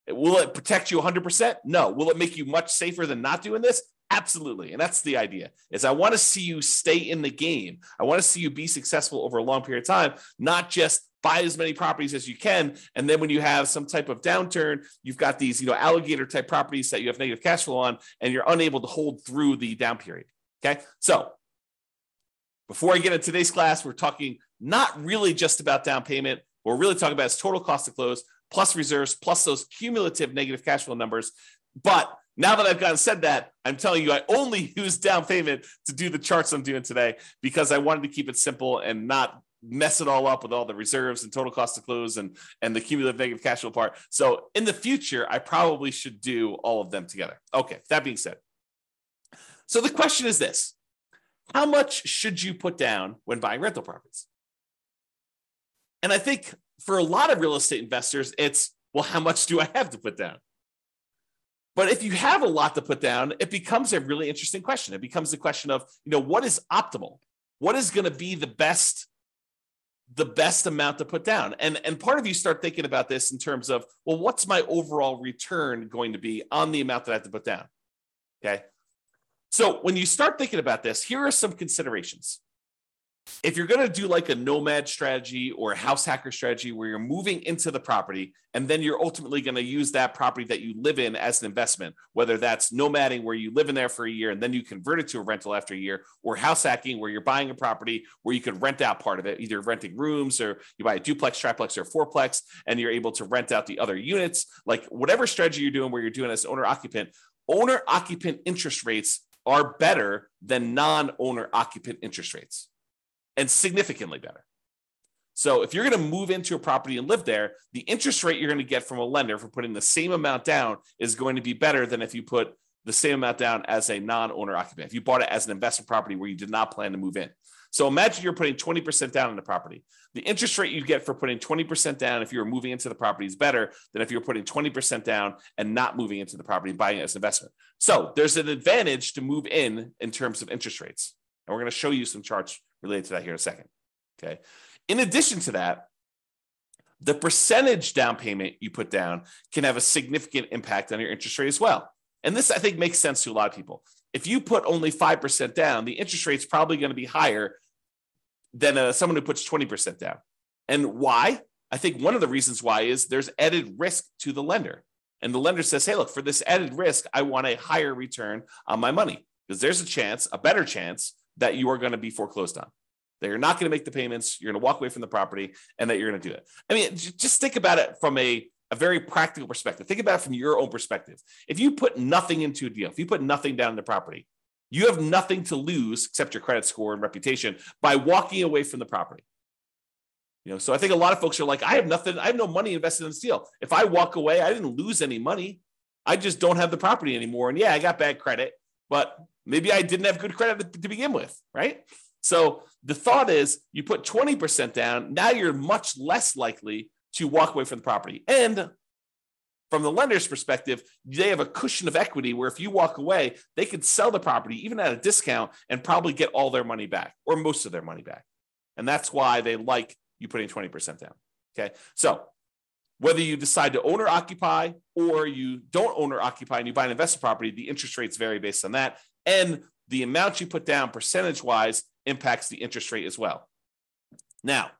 Will 0.09 0.39
it 0.39 0.55
protect 0.55 0.91
you 0.91 1.01
100%? 1.01 1.57
No. 1.65 1.91
Will 1.91 2.11
it 2.11 2.19
make 2.19 2.37
you 2.37 2.45
much 2.45 2.71
safer 2.71 3.07
than 3.07 3.23
not 3.23 3.43
doing 3.43 3.61
this? 3.61 3.83
Absolutely. 4.11 4.73
And 4.73 4.81
that's 4.81 5.03
the 5.03 5.17
idea 5.17 5.51
is 5.71 5.85
I 5.85 5.91
want 5.91 6.13
to 6.13 6.19
see 6.19 6.41
you 6.41 6.63
stay 6.63 6.97
in 6.97 7.23
the 7.23 7.31
game. 7.31 7.79
I 7.99 8.05
want 8.05 8.21
to 8.21 8.27
see 8.27 8.41
you 8.41 8.51
be 8.51 8.67
successful 8.67 9.25
over 9.25 9.39
a 9.39 9.43
long 9.43 9.63
period 9.63 9.83
of 9.83 9.89
time, 9.89 10.15
not 10.39 10.71
just 10.71 11.03
buy 11.23 11.41
as 11.41 11.59
many 11.59 11.73
properties 11.73 12.15
as 12.15 12.29
you 12.29 12.37
can. 12.37 12.77
And 12.95 13.11
then 13.11 13.19
when 13.19 13.31
you 13.31 13.41
have 13.41 13.67
some 13.67 13.85
type 13.85 14.09
of 14.09 14.21
downturn, 14.21 14.85
you've 15.03 15.17
got 15.17 15.41
these, 15.41 15.61
you 15.61 15.67
know, 15.67 15.75
alligator 15.75 16.25
type 16.25 16.47
properties 16.47 16.91
that 16.91 17.03
you 17.03 17.09
have 17.09 17.19
negative 17.19 17.43
cash 17.43 17.65
flow 17.65 17.79
on, 17.79 17.99
and 18.21 18.33
you're 18.33 18.45
unable 18.47 18.81
to 18.81 18.87
hold 18.87 19.25
through 19.25 19.57
the 19.57 19.75
down 19.75 19.99
period. 19.99 20.27
Okay. 20.65 20.81
So 21.01 21.33
before 22.69 22.95
I 22.95 22.99
get 22.99 23.13
into 23.13 23.25
today's 23.25 23.51
class, 23.51 23.85
we're 23.85 23.93
talking 23.93 24.39
not 24.61 25.03
really 25.05 25.35
just 25.35 25.59
about 25.59 25.83
down 25.83 26.05
payment. 26.05 26.41
What 26.63 26.75
we're 26.75 26.81
really 26.81 26.95
talking 26.95 27.15
about 27.15 27.27
is 27.27 27.37
total 27.37 27.61
cost 27.61 27.87
to 27.87 27.91
close 27.91 28.23
plus 28.51 28.77
reserves 28.77 29.15
plus 29.15 29.45
those 29.45 29.65
cumulative 29.65 30.33
negative 30.33 30.65
cash 30.65 30.85
flow 30.85 30.95
numbers. 30.95 31.33
But 31.83 32.09
now 32.37 32.57
that 32.57 32.67
I've 32.67 32.79
gotten 32.79 32.97
said 32.97 33.23
that, 33.23 33.53
I'm 33.65 33.77
telling 33.77 34.03
you, 34.03 34.13
I 34.13 34.23
only 34.29 34.73
use 34.77 34.99
down 34.99 35.25
payment 35.25 35.67
to 35.87 35.95
do 35.95 36.09
the 36.09 36.19
charts 36.19 36.53
I'm 36.53 36.63
doing 36.63 36.83
today 36.83 37.17
because 37.43 37.73
I 37.73 37.79
wanted 37.79 38.03
to 38.03 38.09
keep 38.09 38.29
it 38.29 38.37
simple 38.37 38.79
and 38.79 39.07
not 39.07 39.41
mess 39.63 40.01
it 40.01 40.07
all 40.07 40.27
up 40.27 40.43
with 40.43 40.53
all 40.53 40.65
the 40.65 40.75
reserves 40.75 41.25
and 41.25 41.33
total 41.33 41.51
cost 41.51 41.75
to 41.75 41.81
close 41.81 42.19
and 42.19 42.37
and 42.63 42.77
the 42.77 42.81
cumulative 42.81 43.19
negative 43.19 43.43
cash 43.43 43.63
flow 43.63 43.71
part. 43.71 43.97
So 44.11 44.51
in 44.55 44.65
the 44.65 44.73
future, 44.73 45.27
I 45.29 45.39
probably 45.39 45.91
should 45.91 46.21
do 46.21 46.55
all 46.55 46.83
of 46.83 46.91
them 46.91 47.07
together. 47.07 47.41
Okay, 47.55 47.79
that 47.89 48.05
being 48.05 48.17
said. 48.17 48.37
So 49.67 49.81
the 49.81 49.91
question 49.91 50.27
is 50.27 50.39
this. 50.39 50.75
How 51.55 51.65
much 51.65 52.07
should 52.07 52.43
you 52.43 52.55
put 52.55 52.77
down 52.77 53.17
when 53.25 53.41
buying 53.41 53.61
rental 53.61 53.83
properties? 53.83 54.27
And 56.03 56.13
I 56.13 56.19
think 56.19 56.55
for 56.81 56.99
a 56.99 57.03
lot 57.03 57.33
of 57.33 57.41
real 57.41 57.57
estate 57.57 57.83
investors, 57.83 58.35
it's 58.39 58.73
well, 58.93 59.05
how 59.05 59.21
much 59.21 59.47
do 59.47 59.61
I 59.61 59.69
have 59.75 59.91
to 59.91 59.99
put 59.99 60.17
down? 60.17 60.39
But 61.77 61.91
if 61.91 62.03
you 62.03 62.13
have 62.13 62.43
a 62.43 62.47
lot 62.47 62.75
to 62.77 62.83
put 62.83 63.01
down, 63.01 63.35
it 63.39 63.51
becomes 63.51 63.93
a 63.93 64.01
really 64.01 64.31
interesting 64.31 64.63
question. 64.63 64.95
It 64.95 65.03
becomes 65.03 65.31
the 65.31 65.37
question 65.37 65.71
of, 65.71 65.85
you 66.05 66.11
know, 66.11 66.19
what 66.19 66.43
is 66.43 66.63
optimal? 66.73 67.19
What 67.59 67.77
is 67.77 67.91
going 67.91 68.07
to 68.07 68.11
be 68.11 68.35
the 68.35 68.49
best 68.49 69.07
the 70.15 70.25
best 70.25 70.67
amount 70.67 70.99
to 70.99 71.05
put 71.05 71.23
down? 71.23 71.55
And 71.59 71.81
and 71.85 72.01
part 72.01 72.19
of 72.19 72.27
you 72.27 72.33
start 72.33 72.63
thinking 72.63 72.87
about 72.87 73.09
this 73.09 73.31
in 73.31 73.39
terms 73.39 73.69
of, 73.69 73.85
well, 74.07 74.19
what's 74.19 74.47
my 74.47 74.63
overall 74.63 75.21
return 75.21 75.89
going 75.89 76.15
to 76.15 76.19
be 76.19 76.43
on 76.51 76.73
the 76.73 76.81
amount 76.81 77.05
that 77.05 77.13
I 77.13 77.15
have 77.15 77.25
to 77.25 77.31
put 77.31 77.45
down? 77.45 77.67
Okay? 78.43 78.63
So 79.51 79.81
when 79.83 79.97
you 79.97 80.07
start 80.07 80.39
thinking 80.39 80.59
about 80.59 80.83
this, 80.83 81.03
here 81.03 81.21
are 81.21 81.31
some 81.31 81.53
considerations 81.53 82.41
if 83.43 83.57
you're 83.57 83.67
going 83.67 83.87
to 83.87 83.93
do 83.93 84.07
like 84.07 84.29
a 84.29 84.35
nomad 84.35 84.89
strategy 84.89 85.53
or 85.53 85.73
a 85.73 85.77
house 85.77 86.05
hacker 86.05 86.33
strategy 86.33 86.73
where 86.73 86.89
you're 86.89 86.99
moving 86.99 87.43
into 87.43 87.71
the 87.71 87.81
property 87.81 88.35
and 88.55 88.67
then 88.69 88.83
you're 88.83 89.03
ultimately 89.03 89.41
going 89.41 89.55
to 89.55 89.63
use 89.63 89.93
that 89.93 90.15
property 90.15 90.47
that 90.47 90.61
you 90.61 90.75
live 90.81 90.99
in 90.99 91.17
as 91.17 91.43
an 91.43 91.47
investment, 91.47 91.95
whether 92.13 92.39
that's 92.39 92.73
nomading 92.73 93.23
where 93.23 93.35
you 93.35 93.53
live 93.53 93.69
in 93.69 93.75
there 93.75 93.89
for 93.89 94.07
a 94.07 94.11
year 94.11 94.31
and 94.31 94.43
then 94.43 94.53
you 94.53 94.63
convert 94.63 95.01
it 95.01 95.09
to 95.09 95.19
a 95.19 95.23
rental 95.23 95.55
after 95.55 95.75
a 95.75 95.77
year, 95.77 96.05
or 96.23 96.37
house 96.37 96.63
hacking 96.63 96.99
where 96.99 97.11
you're 97.11 97.21
buying 97.21 97.51
a 97.51 97.55
property 97.55 98.05
where 98.23 98.35
you 98.35 98.41
could 98.41 98.61
rent 98.63 98.81
out 98.81 99.01
part 99.01 99.19
of 99.19 99.27
it, 99.27 99.41
either 99.41 99.61
renting 99.61 99.97
rooms 99.97 100.41
or 100.41 100.61
you 100.79 100.85
buy 100.85 100.95
a 100.95 101.01
duplex, 101.01 101.39
triplex, 101.39 101.77
or 101.77 101.85
fourplex, 101.85 102.43
and 102.67 102.81
you're 102.81 102.91
able 102.91 103.13
to 103.13 103.25
rent 103.25 103.53
out 103.53 103.67
the 103.67 103.79
other 103.79 103.97
units. 103.97 104.47
Like 104.65 104.85
whatever 104.87 105.27
strategy 105.27 105.63
you're 105.63 105.71
doing 105.71 105.91
where 105.91 106.03
you're 106.03 106.11
doing 106.11 106.31
as 106.31 106.45
owner 106.45 106.65
occupant, 106.65 107.11
owner 107.49 107.83
occupant 107.87 108.41
interest 108.45 108.85
rates 108.87 109.21
are 109.45 109.77
better 109.79 110.29
than 110.43 110.75
non 110.75 111.11
owner 111.19 111.49
occupant 111.53 111.99
interest 112.03 112.35
rates 112.35 112.69
and 113.37 113.51
significantly 113.51 114.19
better. 114.19 114.45
So 115.35 115.63
if 115.63 115.75
you're 115.75 115.89
going 115.89 116.03
to 116.03 116.11
move 116.11 116.31
into 116.31 116.55
a 116.55 116.59
property 116.59 116.97
and 116.97 117.07
live 117.07 117.25
there, 117.25 117.53
the 117.75 117.81
interest 117.81 118.25
rate 118.25 118.41
you're 118.41 118.49
going 118.49 118.59
to 118.59 118.65
get 118.65 118.85
from 118.85 118.99
a 118.99 119.05
lender 119.05 119.37
for 119.37 119.49
putting 119.49 119.75
the 119.75 119.83
same 119.83 120.13
amount 120.13 120.45
down 120.45 120.79
is 120.99 121.15
going 121.15 121.37
to 121.37 121.43
be 121.43 121.53
better 121.53 121.87
than 121.87 122.01
if 122.01 122.15
you 122.15 122.23
put 122.23 122.55
the 122.87 122.93
same 122.93 123.15
amount 123.15 123.37
down 123.37 123.63
as 123.67 123.91
a 123.91 124.01
non-owner 124.01 124.57
occupant. 124.57 124.87
If 124.87 124.95
you 124.95 125.03
bought 125.03 125.21
it 125.21 125.29
as 125.29 125.45
an 125.45 125.53
investment 125.53 125.89
property 125.89 126.17
where 126.17 126.31
you 126.31 126.37
did 126.37 126.51
not 126.51 126.71
plan 126.71 126.93
to 126.93 126.99
move 126.99 127.19
in. 127.19 127.29
So 127.71 127.87
imagine 127.87 128.25
you're 128.25 128.33
putting 128.33 128.55
20% 128.55 129.13
down 129.13 129.29
in 129.29 129.37
the 129.37 129.43
property. 129.43 129.85
The 130.15 130.23
interest 130.23 130.57
rate 130.57 130.73
you 130.73 130.83
get 130.83 131.05
for 131.05 131.13
putting 131.13 131.39
20% 131.39 131.99
down 131.99 132.23
if 132.23 132.33
you're 132.33 132.47
moving 132.47 132.71
into 132.71 132.89
the 132.89 132.95
property 132.95 133.27
is 133.27 133.37
better 133.37 133.73
than 133.93 134.01
if 134.01 134.11
you're 134.11 134.23
putting 134.23 134.45
20% 134.45 135.05
down 135.05 135.35
and 135.59 135.75
not 135.75 135.99
moving 135.99 136.21
into 136.21 136.39
the 136.39 136.45
property 136.45 136.71
and 136.71 136.79
buying 136.79 136.97
it 136.97 137.03
as 137.03 137.15
an 137.15 137.19
investment. 137.19 137.53
So 137.77 138.13
there's 138.17 138.39
an 138.39 138.49
advantage 138.49 139.13
to 139.15 139.21
move 139.21 139.47
in 139.47 139.93
in 140.01 140.11
terms 140.11 140.41
of 140.41 140.49
interest 140.49 140.81
rates. 140.81 141.15
And 141.47 141.55
we're 141.55 141.61
going 141.61 141.71
to 141.71 141.77
show 141.77 141.91
you 141.91 142.07
some 142.07 142.23
charts 142.23 142.59
related 142.87 143.07
to 143.07 143.15
that 143.15 143.23
here 143.23 143.33
in 143.33 143.37
a 143.37 143.39
second. 143.39 143.65
Okay. 144.23 144.41
In 144.89 145.01
addition 145.01 145.41
to 145.41 145.53
that, 145.53 145.89
the 147.01 147.15
percentage 147.15 147.95
down 147.95 148.17
payment 148.17 148.55
you 148.61 148.71
put 148.71 148.91
down 148.91 149.23
can 149.53 149.65
have 149.65 149.77
a 149.77 149.81
significant 149.81 150.49
impact 150.53 150.93
on 150.93 151.01
your 151.01 151.11
interest 151.11 151.39
rate 151.39 151.49
as 151.49 151.61
well. 151.61 151.91
And 152.25 152.37
this, 152.37 152.51
I 152.51 152.59
think, 152.59 152.79
makes 152.79 152.99
sense 152.99 153.23
to 153.25 153.31
a 153.31 153.35
lot 153.35 153.51
of 153.51 153.57
people. 153.57 153.83
If 154.13 154.27
you 154.27 154.41
put 154.41 154.65
only 154.65 154.91
5% 154.91 155.55
down, 155.55 155.85
the 155.85 155.93
interest 155.93 156.27
rate 156.27 156.39
is 156.39 156.47
probably 156.47 156.79
going 156.79 156.91
to 156.91 156.97
be 156.97 157.05
higher 157.05 157.57
than 158.55 158.79
uh, 158.79 158.93
someone 158.93 159.17
who 159.17 159.23
puts 159.23 159.49
20% 159.49 159.99
down. 159.99 160.17
And 160.69 160.95
why? 160.95 161.41
I 161.71 161.77
think 161.77 162.01
one 162.01 162.15
of 162.15 162.21
the 162.21 162.29
reasons 162.29 162.63
why 162.63 162.83
is 162.83 163.07
there's 163.07 163.31
added 163.39 163.75
risk 163.77 164.05
to 164.21 164.33
the 164.33 164.43
lender. 164.43 164.85
And 165.21 165.35
the 165.35 165.39
lender 165.39 165.63
says, 165.63 165.85
hey, 165.85 165.97
look, 165.97 166.11
for 166.11 166.23
this 166.23 166.43
added 166.47 166.75
risk, 166.75 167.05
I 167.13 167.23
want 167.23 167.47
a 167.47 167.57
higher 167.57 167.95
return 167.95 168.43
on 168.67 168.81
my 168.81 168.91
money 168.91 169.27
because 169.47 169.61
there's 169.61 169.81
a 169.81 169.87
chance, 169.87 170.29
a 170.33 170.39
better 170.39 170.65
chance 170.65 171.15
that 171.39 171.57
you 171.57 171.71
are 171.71 171.79
going 171.79 171.93
to 171.93 171.99
be 171.99 172.11
foreclosed 172.11 172.59
on. 172.59 172.67
That 173.21 173.29
you're 173.29 173.39
not 173.39 173.59
going 173.59 173.71
to 173.71 173.75
make 173.75 173.85
the 173.85 173.91
payments, 173.91 174.41
you're 174.41 174.53
going 174.53 174.61
to 174.61 174.65
walk 174.65 174.79
away 174.79 174.91
from 174.91 175.01
the 175.01 175.09
property, 175.09 175.55
and 175.79 175.89
that 175.89 175.99
you're 175.99 176.11
going 176.11 176.21
to 176.21 176.29
do 176.29 176.35
it. 176.35 176.47
I 176.69 176.75
mean, 176.75 176.97
just 176.97 177.41
think 177.41 177.57
about 177.57 177.79
it 177.79 177.97
from 178.01 178.19
a, 178.19 178.47
a 178.71 178.77
very 178.77 179.01
practical 179.01 179.49
perspective. 179.49 179.87
Think 179.87 180.01
about 180.01 180.17
it 180.17 180.23
from 180.23 180.35
your 180.35 180.59
own 180.59 180.69
perspective. 180.69 181.23
If 181.49 181.59
you 181.59 181.73
put 181.73 181.97
nothing 181.97 182.43
into 182.43 182.67
a 182.67 182.71
deal, 182.71 182.91
if 182.91 182.99
you 182.99 183.07
put 183.07 183.23
nothing 183.23 183.57
down 183.57 183.71
in 183.71 183.77
the 183.77 183.83
property, 183.83 184.27
you 184.71 184.87
have 184.87 185.01
nothing 185.01 185.45
to 185.45 185.57
lose 185.57 186.07
except 186.07 186.35
your 186.35 186.43
credit 186.43 186.65
score 186.65 186.93
and 186.93 187.01
reputation 187.01 187.57
by 187.81 187.97
walking 187.97 188.43
away 188.43 188.65
from 188.65 188.81
the 188.81 188.87
property. 188.87 189.25
You 190.45 190.53
know, 190.53 190.59
so 190.59 190.73
I 190.73 190.79
think 190.79 190.93
a 190.93 190.97
lot 190.97 191.13
of 191.13 191.21
folks 191.21 191.41
are 191.41 191.45
like, 191.45 191.63
I 191.63 191.75
have 191.75 191.87
nothing, 191.87 192.19
I 192.19 192.27
have 192.27 192.37
no 192.37 192.47
money 192.47 192.75
invested 192.75 193.05
in 193.05 193.11
this 193.11 193.19
deal. 193.19 193.49
If 193.61 193.73
I 193.73 193.85
walk 193.85 194.17
away, 194.17 194.41
I 194.41 194.53
didn't 194.53 194.77
lose 194.77 195.03
any 195.03 195.19
money. 195.19 195.61
I 196.05 196.17
just 196.17 196.39
don't 196.39 196.57
have 196.57 196.71
the 196.71 196.77
property 196.77 197.17
anymore. 197.17 197.49
And 197.49 197.59
yeah, 197.59 197.73
I 197.73 197.81
got 197.81 197.99
bad 197.99 198.21
credit, 198.21 198.53
but 198.89 199.19
maybe 199.47 199.73
I 199.73 199.83
didn't 199.83 200.07
have 200.07 200.19
good 200.19 200.37
credit 200.37 200.73
to 200.73 200.89
begin 200.89 201.13
with, 201.13 201.35
right? 201.55 201.83
So 202.21 202.65
the 202.85 202.95
thought 202.95 203.31
is 203.31 203.61
you 203.73 203.85
put 203.85 204.05
20% 204.05 204.73
down, 204.73 205.15
now 205.15 205.31
you're 205.31 205.53
much 205.53 205.97
less 205.97 206.37
likely 206.37 206.91
to 207.15 207.29
walk 207.29 207.55
away 207.55 207.65
from 207.65 207.79
the 207.79 207.85
property. 207.85 208.25
And 208.27 208.71
from 209.71 209.83
the 209.83 209.93
lender's 209.93 210.27
perspective, 210.27 210.83
they 211.05 211.29
have 211.29 211.41
a 211.41 211.47
cushion 211.47 211.89
of 211.89 211.97
equity 211.97 212.35
where 212.35 212.49
if 212.49 212.61
you 212.61 212.71
walk 212.71 212.99
away, 212.99 213.37
they 213.57 213.67
could 213.67 213.85
sell 213.85 214.11
the 214.11 214.21
property 214.21 214.65
even 214.65 214.79
at 214.81 214.93
a 214.93 214.97
discount 214.97 215.53
and 215.69 215.83
probably 215.83 216.13
get 216.13 216.31
all 216.31 216.51
their 216.51 216.65
money 216.65 216.87
back 216.87 217.15
or 217.25 217.37
most 217.37 217.67
of 217.67 217.73
their 217.73 217.83
money 217.83 218.03
back. 218.03 218.25
And 218.77 218.87
that's 218.87 219.13
why 219.13 219.41
they 219.41 219.57
like 219.57 219.97
you 220.19 220.29
putting 220.29 220.49
20% 220.49 220.99
down. 220.99 221.15
Okay. 221.59 221.75
So 221.95 222.23
whether 222.99 223.21
you 223.21 223.37
decide 223.37 223.73
to 223.75 223.83
own 223.83 224.01
or 224.01 224.09
occupy 224.09 224.73
or 224.95 225.27
you 225.27 225.61
don't 225.71 225.95
own 225.99 226.13
or 226.13 226.21
occupy 226.21 226.59
and 226.59 226.67
you 226.67 226.73
buy 226.73 226.85
an 226.85 226.91
investment 226.91 227.23
property, 227.23 227.51
the 227.51 227.69
interest 227.69 227.99
rates 227.99 228.17
vary 228.17 228.39
based 228.39 228.65
on 228.65 228.73
that. 228.73 228.99
And 229.27 229.63
the 229.89 230.03
amount 230.03 230.41
you 230.41 230.47
put 230.47 230.65
down 230.65 230.91
percentage 230.91 231.43
wise 231.43 231.83
impacts 232.07 232.49
the 232.49 232.57
interest 232.57 232.91
rate 232.93 233.05
as 233.05 233.19
well. 233.19 233.49
Now, 234.43 234.71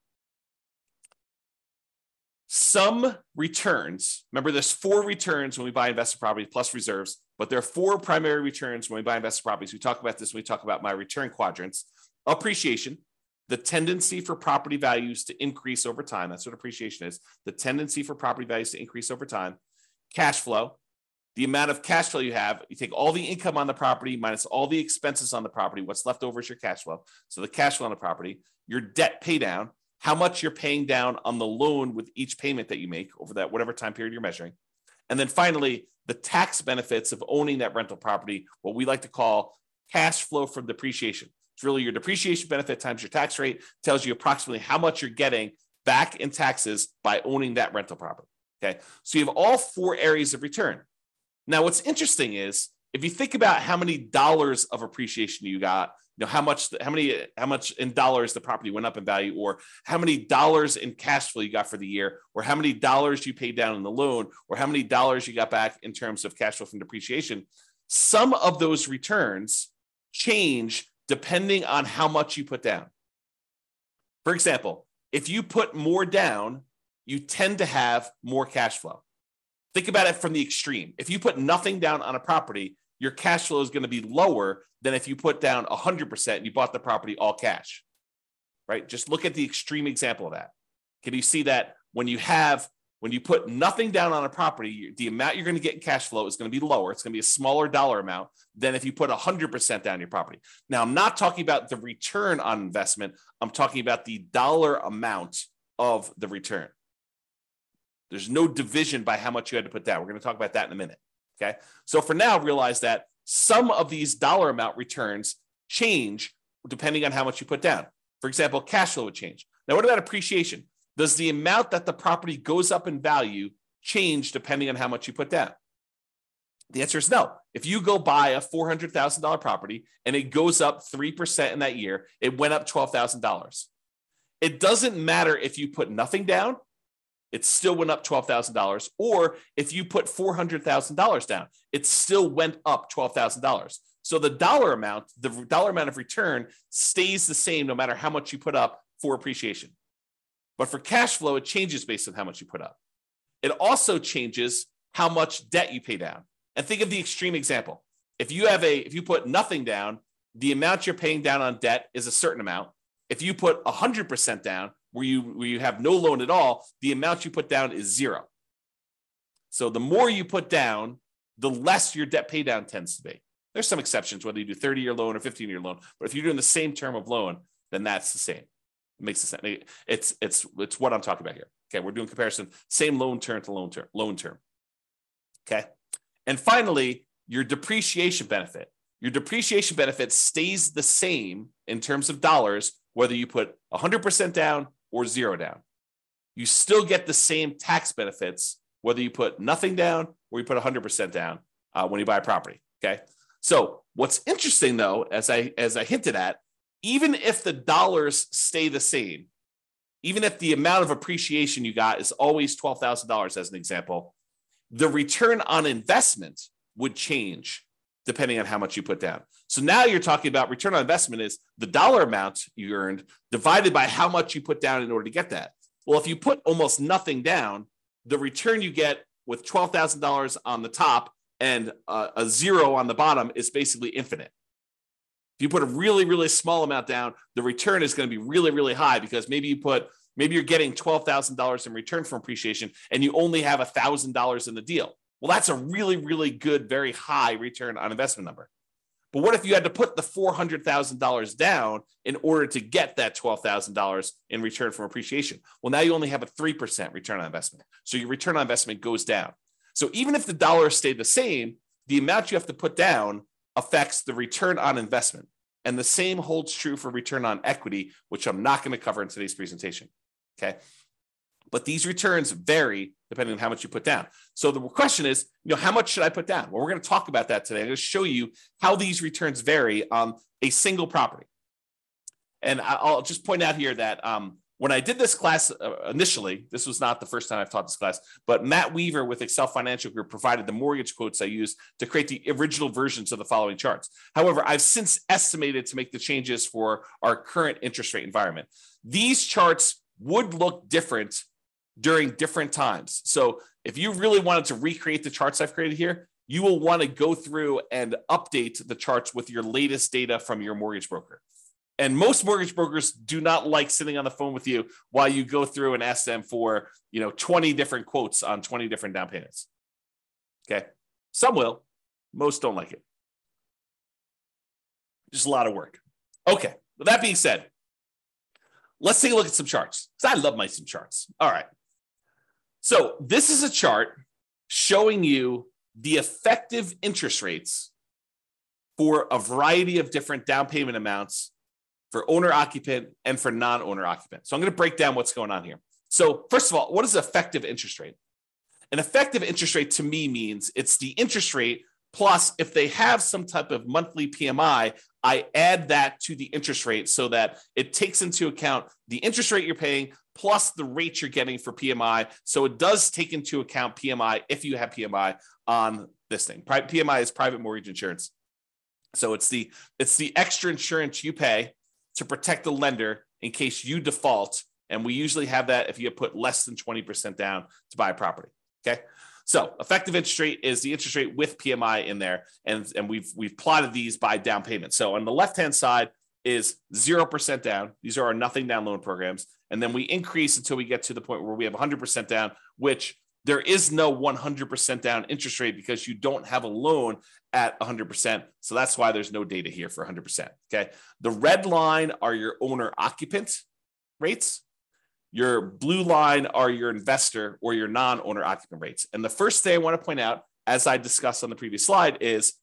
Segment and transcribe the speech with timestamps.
[2.49, 7.59] some returns, remember there's four returns when we buy investment properties plus reserves, but there
[7.59, 9.73] are four primary returns when we buy investment properties.
[9.73, 11.87] We talk about this when we talk about my return quadrants.
[12.25, 12.99] Appreciation,
[13.49, 16.31] the tendency for property values to increase over time.
[16.31, 17.21] That's what appreciation is.
[17.45, 19.57] The tendency for property values to increase over time.
[20.15, 20.79] Cash flow,
[21.37, 22.65] the amount of cash flow you have.
[22.69, 25.83] You take all the income on the property minus all the expenses on the property.
[25.83, 27.05] What's left over is your cash flow.
[27.29, 30.87] So the cash flow on the property, your debt pay down, how much you're paying
[30.87, 34.13] down on the loan with each payment that you make over that whatever time period
[34.13, 34.53] you're measuring.
[35.09, 39.09] And then finally, the tax benefits of owning that rental property, what we like to
[39.09, 39.57] call
[39.93, 41.29] cash flow from depreciation.
[41.55, 45.11] It's really your depreciation benefit times your tax rate tells you approximately how much you're
[45.11, 45.53] getting
[45.85, 48.29] back in taxes by owning that rental property.
[48.63, 48.79] Okay.
[49.03, 50.81] So you have all four areas of return.
[51.47, 55.93] Now, what's interesting is if you think about how many dollars of appreciation you got,
[56.17, 59.05] you know, how much, how many, how much in dollars the property went up in
[59.05, 62.55] value, or how many dollars in cash flow you got for the year, or how
[62.55, 65.79] many dollars you paid down in the loan, or how many dollars you got back
[65.83, 67.47] in terms of cash flow from depreciation.
[67.89, 69.69] Some of those returns
[70.13, 72.87] change depending on how much you put down.
[74.25, 76.63] For example, if you put more down,
[77.05, 79.03] you tend to have more cash flow.
[79.77, 80.95] Think about it from the extreme.
[80.97, 84.01] If you put nothing down on a property, your cash flow is going to be
[84.01, 87.85] lower than if you put down 100% and you bought the property all cash,
[88.67, 88.89] right?
[88.89, 90.53] Just look at the extreme example of that.
[91.05, 92.67] Can you see that when you have
[93.01, 95.81] when you put nothing down on a property, the amount you're going to get in
[95.81, 96.91] cash flow is going to be lower.
[96.91, 100.09] It's going to be a smaller dollar amount than if you put 100% down your
[100.09, 100.41] property.
[100.71, 103.13] Now, I'm not talking about the return on investment.
[103.43, 105.37] I'm talking about the dollar amount
[105.79, 106.69] of the return.
[108.11, 110.01] There's no division by how much you had to put down.
[110.01, 110.99] We're going to talk about that in a minute.
[111.41, 111.59] Okay.
[111.85, 115.37] So for now, realize that some of these dollar amount returns
[115.69, 116.35] change
[116.69, 117.87] depending on how much you put down.
[118.21, 119.47] For example, cash flow would change.
[119.69, 120.65] Now, what about appreciation?
[120.97, 123.51] Does the amount that the property goes up in value
[123.83, 125.51] change depending on how much you put down?
[126.71, 127.33] The answer is no.
[127.55, 132.07] If you go buy a $400,000 property and it goes up 3% in that year,
[132.21, 133.65] it went up $12,000.
[134.41, 136.57] It doesn't matter if you put nothing down,
[137.33, 138.89] it still went up $12,000.
[138.99, 143.79] Or if you put $400,000 down, it still went up $12,000.
[144.03, 148.11] So the dollar amount, the dollar amount of return stays the same no matter how
[148.11, 149.71] much you put up for appreciation.
[150.59, 152.77] But for cash flow, it changes based on how much you put up.
[153.43, 156.23] It also changes how much debt you pay down.
[156.55, 157.85] And think of the extreme example.
[158.19, 159.99] If you have a, if you put nothing down,
[160.35, 162.71] the amount you're paying down on debt is a certain amount.
[163.11, 166.91] If you put 100% down, where you where you have no loan at all, the
[166.91, 168.25] amount you put down is zero.
[169.51, 171.01] So the more you put down,
[171.37, 173.21] the less your debt pay down tends to be.
[173.53, 176.15] There's some exceptions, whether you do 30 year loan or 15 year loan, but if
[176.15, 177.37] you're doing the same term of loan,
[177.73, 178.39] then that's the same.
[178.39, 178.47] It
[179.01, 179.43] makes sense.
[179.87, 181.49] It's it's it's what I'm talking about here.
[181.71, 184.39] Okay, we're doing comparison, same loan term to loan term, loan term.
[185.47, 185.67] Okay.
[186.27, 188.73] And finally, your depreciation benefit.
[189.03, 194.69] Your depreciation benefit stays the same in terms of dollars, whether you put 100% down
[194.91, 195.61] or zero down.
[196.35, 200.59] You still get the same tax benefits, whether you put nothing down or you put
[200.59, 201.39] 100% down
[201.75, 202.61] uh, when you buy a property.
[202.85, 203.01] Okay.
[203.41, 206.37] So what's interesting though, as I as I hinted at,
[206.83, 209.27] even if the dollars stay the same,
[210.03, 214.15] even if the amount of appreciation you got is always $12,000 as an example,
[214.71, 216.41] the return on investment
[216.77, 217.66] would change
[218.07, 219.21] depending on how much you put down.
[219.49, 223.73] So now you're talking about return on investment is the dollar amount you earned divided
[223.73, 225.53] by how much you put down in order to get that.
[225.87, 227.67] Well, if you put almost nothing down,
[228.07, 232.95] the return you get with $12,000 on the top and a, a zero on the
[232.95, 234.31] bottom is basically infinite.
[235.39, 238.23] If you put a really, really small amount down, the return is going to be
[238.23, 242.71] really, really high because maybe you put, maybe you're getting $12,000 in return from appreciation
[242.91, 244.95] and you only have $1,000 in the deal.
[245.21, 248.49] Well, that's a really, really good, very high return on investment number.
[249.13, 253.17] But what if you had to put the $400,000 down in order to get that
[253.17, 255.41] $12,000 in return from appreciation?
[255.63, 257.65] Well, now you only have a 3% return on investment.
[257.85, 259.33] So your return on investment goes down.
[259.75, 261.57] So even if the dollars stay the same,
[261.87, 263.23] the amount you have to put down
[263.55, 265.29] affects the return on investment.
[265.65, 269.03] And the same holds true for return on equity, which I'm not going to cover
[269.03, 269.89] in today's presentation.
[270.39, 270.59] Okay.
[271.51, 274.07] But these returns vary depending on how much you put down.
[274.35, 276.51] So the question is, you know, how much should I put down?
[276.51, 277.61] Well, we're going to talk about that today.
[277.61, 281.27] I'm going to show you how these returns vary on a single property.
[282.43, 286.47] And I'll just point out here that um, when I did this class uh, initially,
[286.51, 289.47] this was not the first time I've taught this class, but Matt Weaver with Excel
[289.47, 293.25] Financial Group provided the mortgage quotes I used to create the original versions of the
[293.25, 293.91] following charts.
[294.15, 298.49] However, I've since estimated to make the changes for our current interest rate environment.
[298.85, 301.23] These charts would look different
[301.79, 303.03] during different times.
[303.05, 306.83] So if you really wanted to recreate the charts I've created here, you will want
[306.83, 311.21] to go through and update the charts with your latest data from your mortgage broker.
[311.79, 315.25] And most mortgage brokers do not like sitting on the phone with you while you
[315.25, 319.09] go through and ask them for, you know, 20 different quotes on 20 different down
[319.09, 319.47] payments.
[320.51, 320.67] Okay.
[321.13, 321.63] Some will,
[322.15, 322.83] most don't like it.
[325.13, 325.79] Just a lot of work.
[326.27, 326.55] Okay.
[326.79, 327.47] With that being said,
[328.81, 331.07] let's take a look at some charts because I love my some charts.
[331.21, 331.47] All right.
[332.67, 333.97] So this is a chart
[334.49, 335.47] showing you
[335.81, 337.71] the effective interest rates
[338.77, 341.31] for a variety of different down payment amounts
[341.93, 344.27] for owner occupant and for non owner occupant.
[344.27, 345.61] So I'm going to break down what's going on here.
[345.91, 347.95] So, first of all, what is effective interest rate?
[348.73, 353.01] An effective interest rate to me means it's the interest rate plus if they have
[353.01, 354.73] some type of monthly PMI,
[355.05, 359.31] I add that to the interest rate so that it takes into account the interest
[359.31, 362.09] rate you're paying plus the rate you're getting for PMI.
[362.25, 366.43] So it does take into account PMI if you have PMI on this thing.
[366.43, 368.11] PMI is private mortgage insurance.
[368.95, 371.53] So it's the it's the extra insurance you pay
[371.97, 374.43] to protect the lender in case you default.
[374.69, 377.95] And we usually have that if you put less than 20% down to buy a
[377.95, 378.29] property.
[378.67, 378.81] Okay.
[379.25, 382.25] So effective interest rate is the interest rate with PMI in there.
[382.45, 384.73] And, and we've we've plotted these by down payment.
[384.73, 385.91] So on the left-hand side
[386.25, 387.73] is 0% down.
[387.83, 389.27] These are our nothing down loan programs.
[389.51, 392.33] And then we increase until we get to the point where we have 100% down,
[392.57, 396.97] which there is no 100% down interest rate because you don't have a loan
[397.33, 398.25] at 100%.
[398.41, 400.29] So that's why there's no data here for 100%.
[400.53, 400.71] Okay.
[401.01, 403.37] The red line are your owner occupant
[403.99, 404.43] rates.
[405.11, 408.87] Your blue line are your investor or your non owner occupant rates.
[408.93, 411.67] And the first thing I want to point out, as I discussed on the previous
[411.67, 412.35] slide, is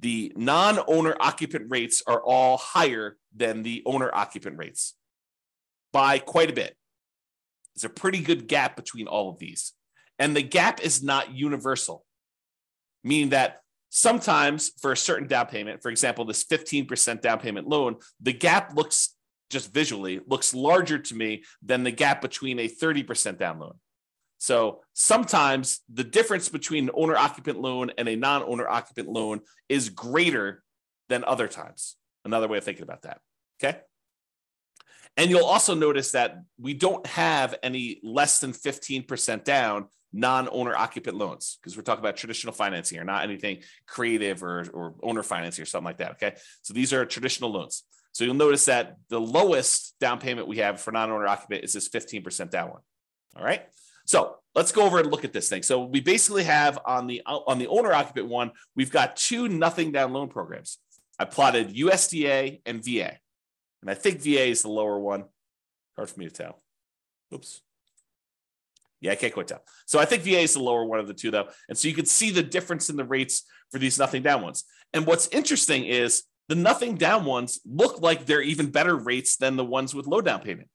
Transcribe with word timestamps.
the 0.00 0.32
non 0.34 0.80
owner 0.88 1.14
occupant 1.20 1.66
rates 1.68 2.02
are 2.06 2.20
all 2.20 2.56
higher 2.56 3.16
than 3.34 3.62
the 3.62 3.82
owner 3.86 4.10
occupant 4.12 4.58
rates 4.58 4.94
by 5.94 6.18
quite 6.18 6.50
a 6.50 6.52
bit. 6.52 6.76
There's 7.74 7.84
a 7.84 7.88
pretty 7.88 8.18
good 8.18 8.48
gap 8.48 8.74
between 8.74 9.06
all 9.06 9.30
of 9.30 9.38
these. 9.38 9.72
And 10.18 10.36
the 10.36 10.42
gap 10.42 10.82
is 10.82 11.04
not 11.04 11.32
universal, 11.32 12.04
meaning 13.04 13.30
that 13.30 13.60
sometimes 13.90 14.72
for 14.80 14.90
a 14.90 14.96
certain 14.96 15.28
down 15.28 15.46
payment, 15.46 15.82
for 15.82 15.90
example, 15.90 16.24
this 16.24 16.44
15% 16.44 17.20
down 17.20 17.38
payment 17.38 17.68
loan, 17.68 17.96
the 18.20 18.32
gap 18.32 18.76
looks 18.76 19.14
just 19.50 19.72
visually 19.72 20.20
looks 20.26 20.52
larger 20.52 20.98
to 20.98 21.14
me 21.14 21.44
than 21.62 21.84
the 21.84 21.92
gap 21.92 22.20
between 22.20 22.58
a 22.58 22.68
30% 22.68 23.38
down 23.38 23.60
loan. 23.60 23.74
So 24.38 24.80
sometimes 24.94 25.80
the 25.92 26.02
difference 26.02 26.48
between 26.48 26.88
an 26.88 26.94
owner 26.94 27.16
occupant 27.16 27.60
loan 27.60 27.92
and 27.96 28.08
a 28.08 28.16
non 28.16 28.42
owner 28.42 28.68
occupant 28.68 29.08
loan 29.08 29.40
is 29.68 29.90
greater 29.90 30.64
than 31.08 31.22
other 31.24 31.46
times. 31.46 31.96
Another 32.24 32.48
way 32.48 32.58
of 32.58 32.64
thinking 32.64 32.82
about 32.82 33.02
that. 33.02 33.20
Okay. 33.62 33.78
And 35.16 35.30
you'll 35.30 35.44
also 35.44 35.74
notice 35.74 36.12
that 36.12 36.42
we 36.58 36.74
don't 36.74 37.06
have 37.06 37.54
any 37.62 38.00
less 38.02 38.40
than 38.40 38.52
15% 38.52 39.44
down 39.44 39.86
non-owner 40.12 40.76
occupant 40.76 41.16
loans 41.16 41.58
because 41.60 41.76
we're 41.76 41.82
talking 41.82 42.02
about 42.02 42.16
traditional 42.16 42.52
financing 42.52 42.98
or 42.98 43.04
not 43.04 43.24
anything 43.24 43.62
creative 43.86 44.42
or, 44.42 44.64
or 44.72 44.94
owner 45.02 45.22
financing 45.22 45.62
or 45.62 45.66
something 45.66 45.86
like 45.86 45.98
that. 45.98 46.12
Okay. 46.12 46.34
So 46.62 46.72
these 46.72 46.92
are 46.92 47.04
traditional 47.04 47.50
loans. 47.50 47.84
So 48.12 48.24
you'll 48.24 48.34
notice 48.34 48.66
that 48.66 48.96
the 49.08 49.20
lowest 49.20 49.96
down 49.98 50.20
payment 50.20 50.46
we 50.46 50.58
have 50.58 50.80
for 50.80 50.92
non-owner 50.92 51.26
occupant 51.26 51.64
is 51.64 51.72
this 51.72 51.88
15% 51.88 52.50
down 52.50 52.70
one. 52.70 52.80
All 53.36 53.44
right. 53.44 53.62
So 54.06 54.36
let's 54.54 54.70
go 54.70 54.82
over 54.82 55.00
and 55.00 55.10
look 55.10 55.24
at 55.24 55.32
this 55.32 55.48
thing. 55.48 55.62
So 55.62 55.84
we 55.84 56.00
basically 56.00 56.44
have 56.44 56.78
on 56.86 57.06
the 57.06 57.22
on 57.24 57.58
the 57.58 57.66
owner 57.66 57.92
occupant 57.92 58.28
one, 58.28 58.52
we've 58.76 58.90
got 58.90 59.16
two 59.16 59.48
nothing 59.48 59.92
down 59.92 60.12
loan 60.12 60.28
programs. 60.28 60.78
I 61.18 61.24
plotted 61.24 61.74
USDA 61.74 62.60
and 62.66 62.84
VA. 62.84 63.18
And 63.84 63.90
I 63.90 63.94
think 63.94 64.22
VA 64.22 64.46
is 64.46 64.62
the 64.62 64.70
lower 64.70 64.98
one. 64.98 65.24
Hard 65.96 66.08
for 66.08 66.18
me 66.18 66.26
to 66.26 66.32
tell. 66.32 66.62
Oops. 67.34 67.60
Yeah, 69.02 69.12
I 69.12 69.16
can't 69.16 69.34
quite 69.34 69.48
tell. 69.48 69.62
So 69.84 69.98
I 69.98 70.06
think 70.06 70.22
VA 70.22 70.38
is 70.38 70.54
the 70.54 70.62
lower 70.62 70.86
one 70.86 70.98
of 70.98 71.06
the 71.06 71.12
two, 71.12 71.30
though. 71.30 71.48
And 71.68 71.76
so 71.76 71.88
you 71.88 71.94
can 71.94 72.06
see 72.06 72.30
the 72.30 72.42
difference 72.42 72.88
in 72.88 72.96
the 72.96 73.04
rates 73.04 73.42
for 73.70 73.78
these 73.78 73.98
nothing 73.98 74.22
down 74.22 74.40
ones. 74.40 74.64
And 74.94 75.06
what's 75.06 75.28
interesting 75.28 75.84
is 75.84 76.22
the 76.48 76.54
nothing 76.54 76.94
down 76.94 77.26
ones 77.26 77.60
look 77.66 78.00
like 78.00 78.24
they're 78.24 78.40
even 78.40 78.70
better 78.70 78.96
rates 78.96 79.36
than 79.36 79.56
the 79.56 79.64
ones 79.64 79.94
with 79.94 80.06
low 80.06 80.22
down 80.22 80.40
payment, 80.40 80.68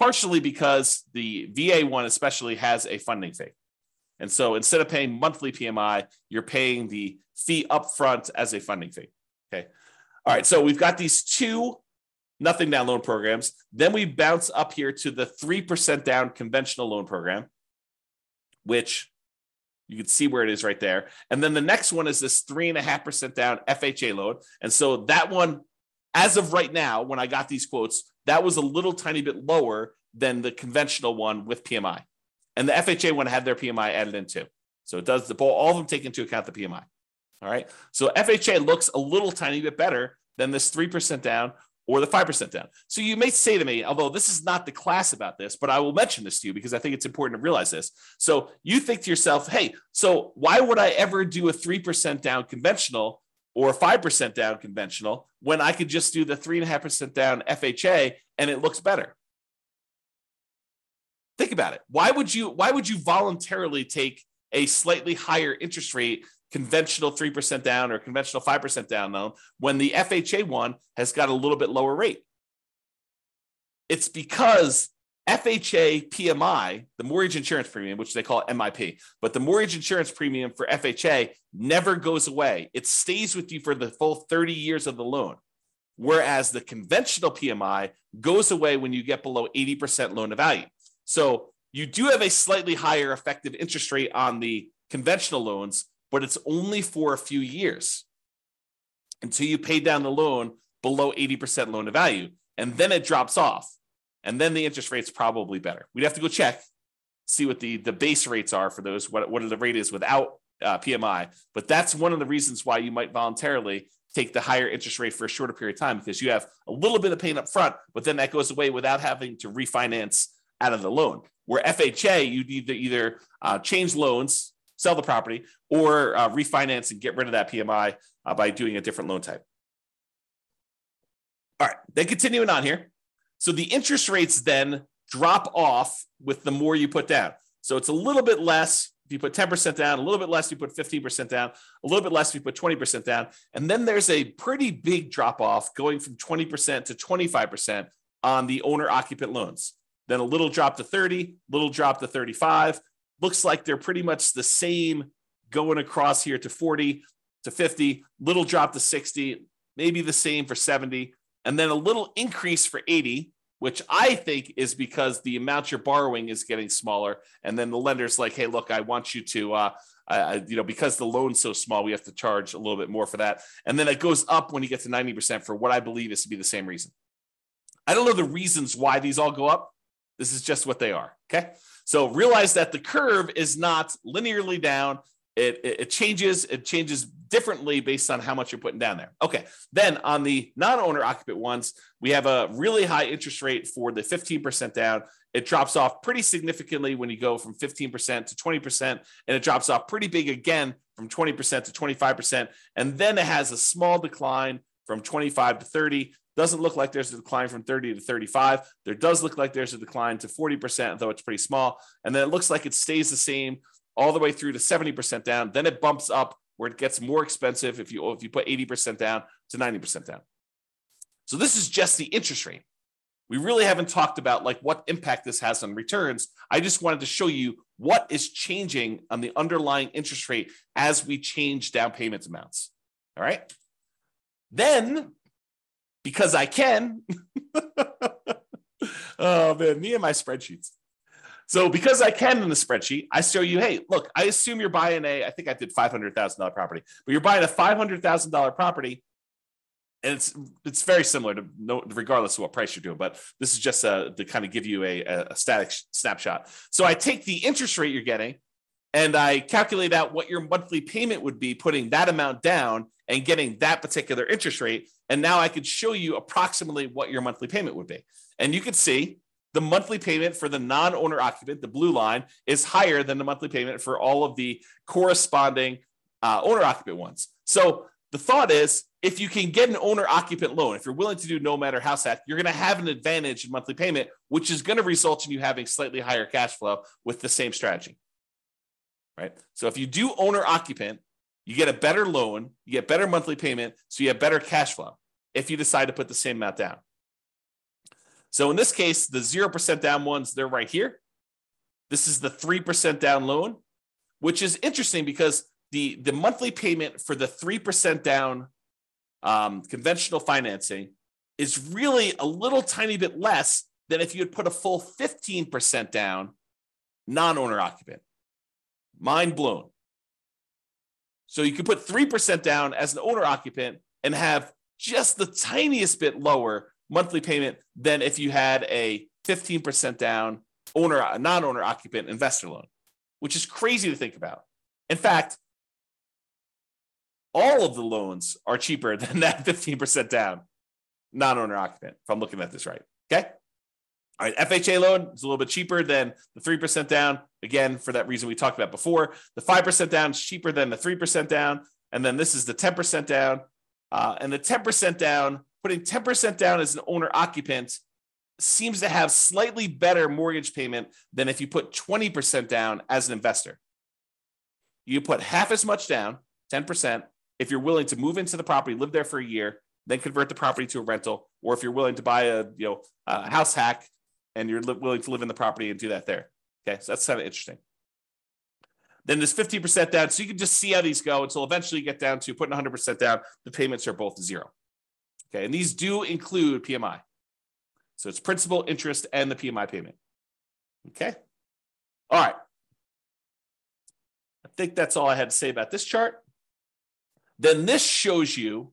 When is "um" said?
309.22-309.62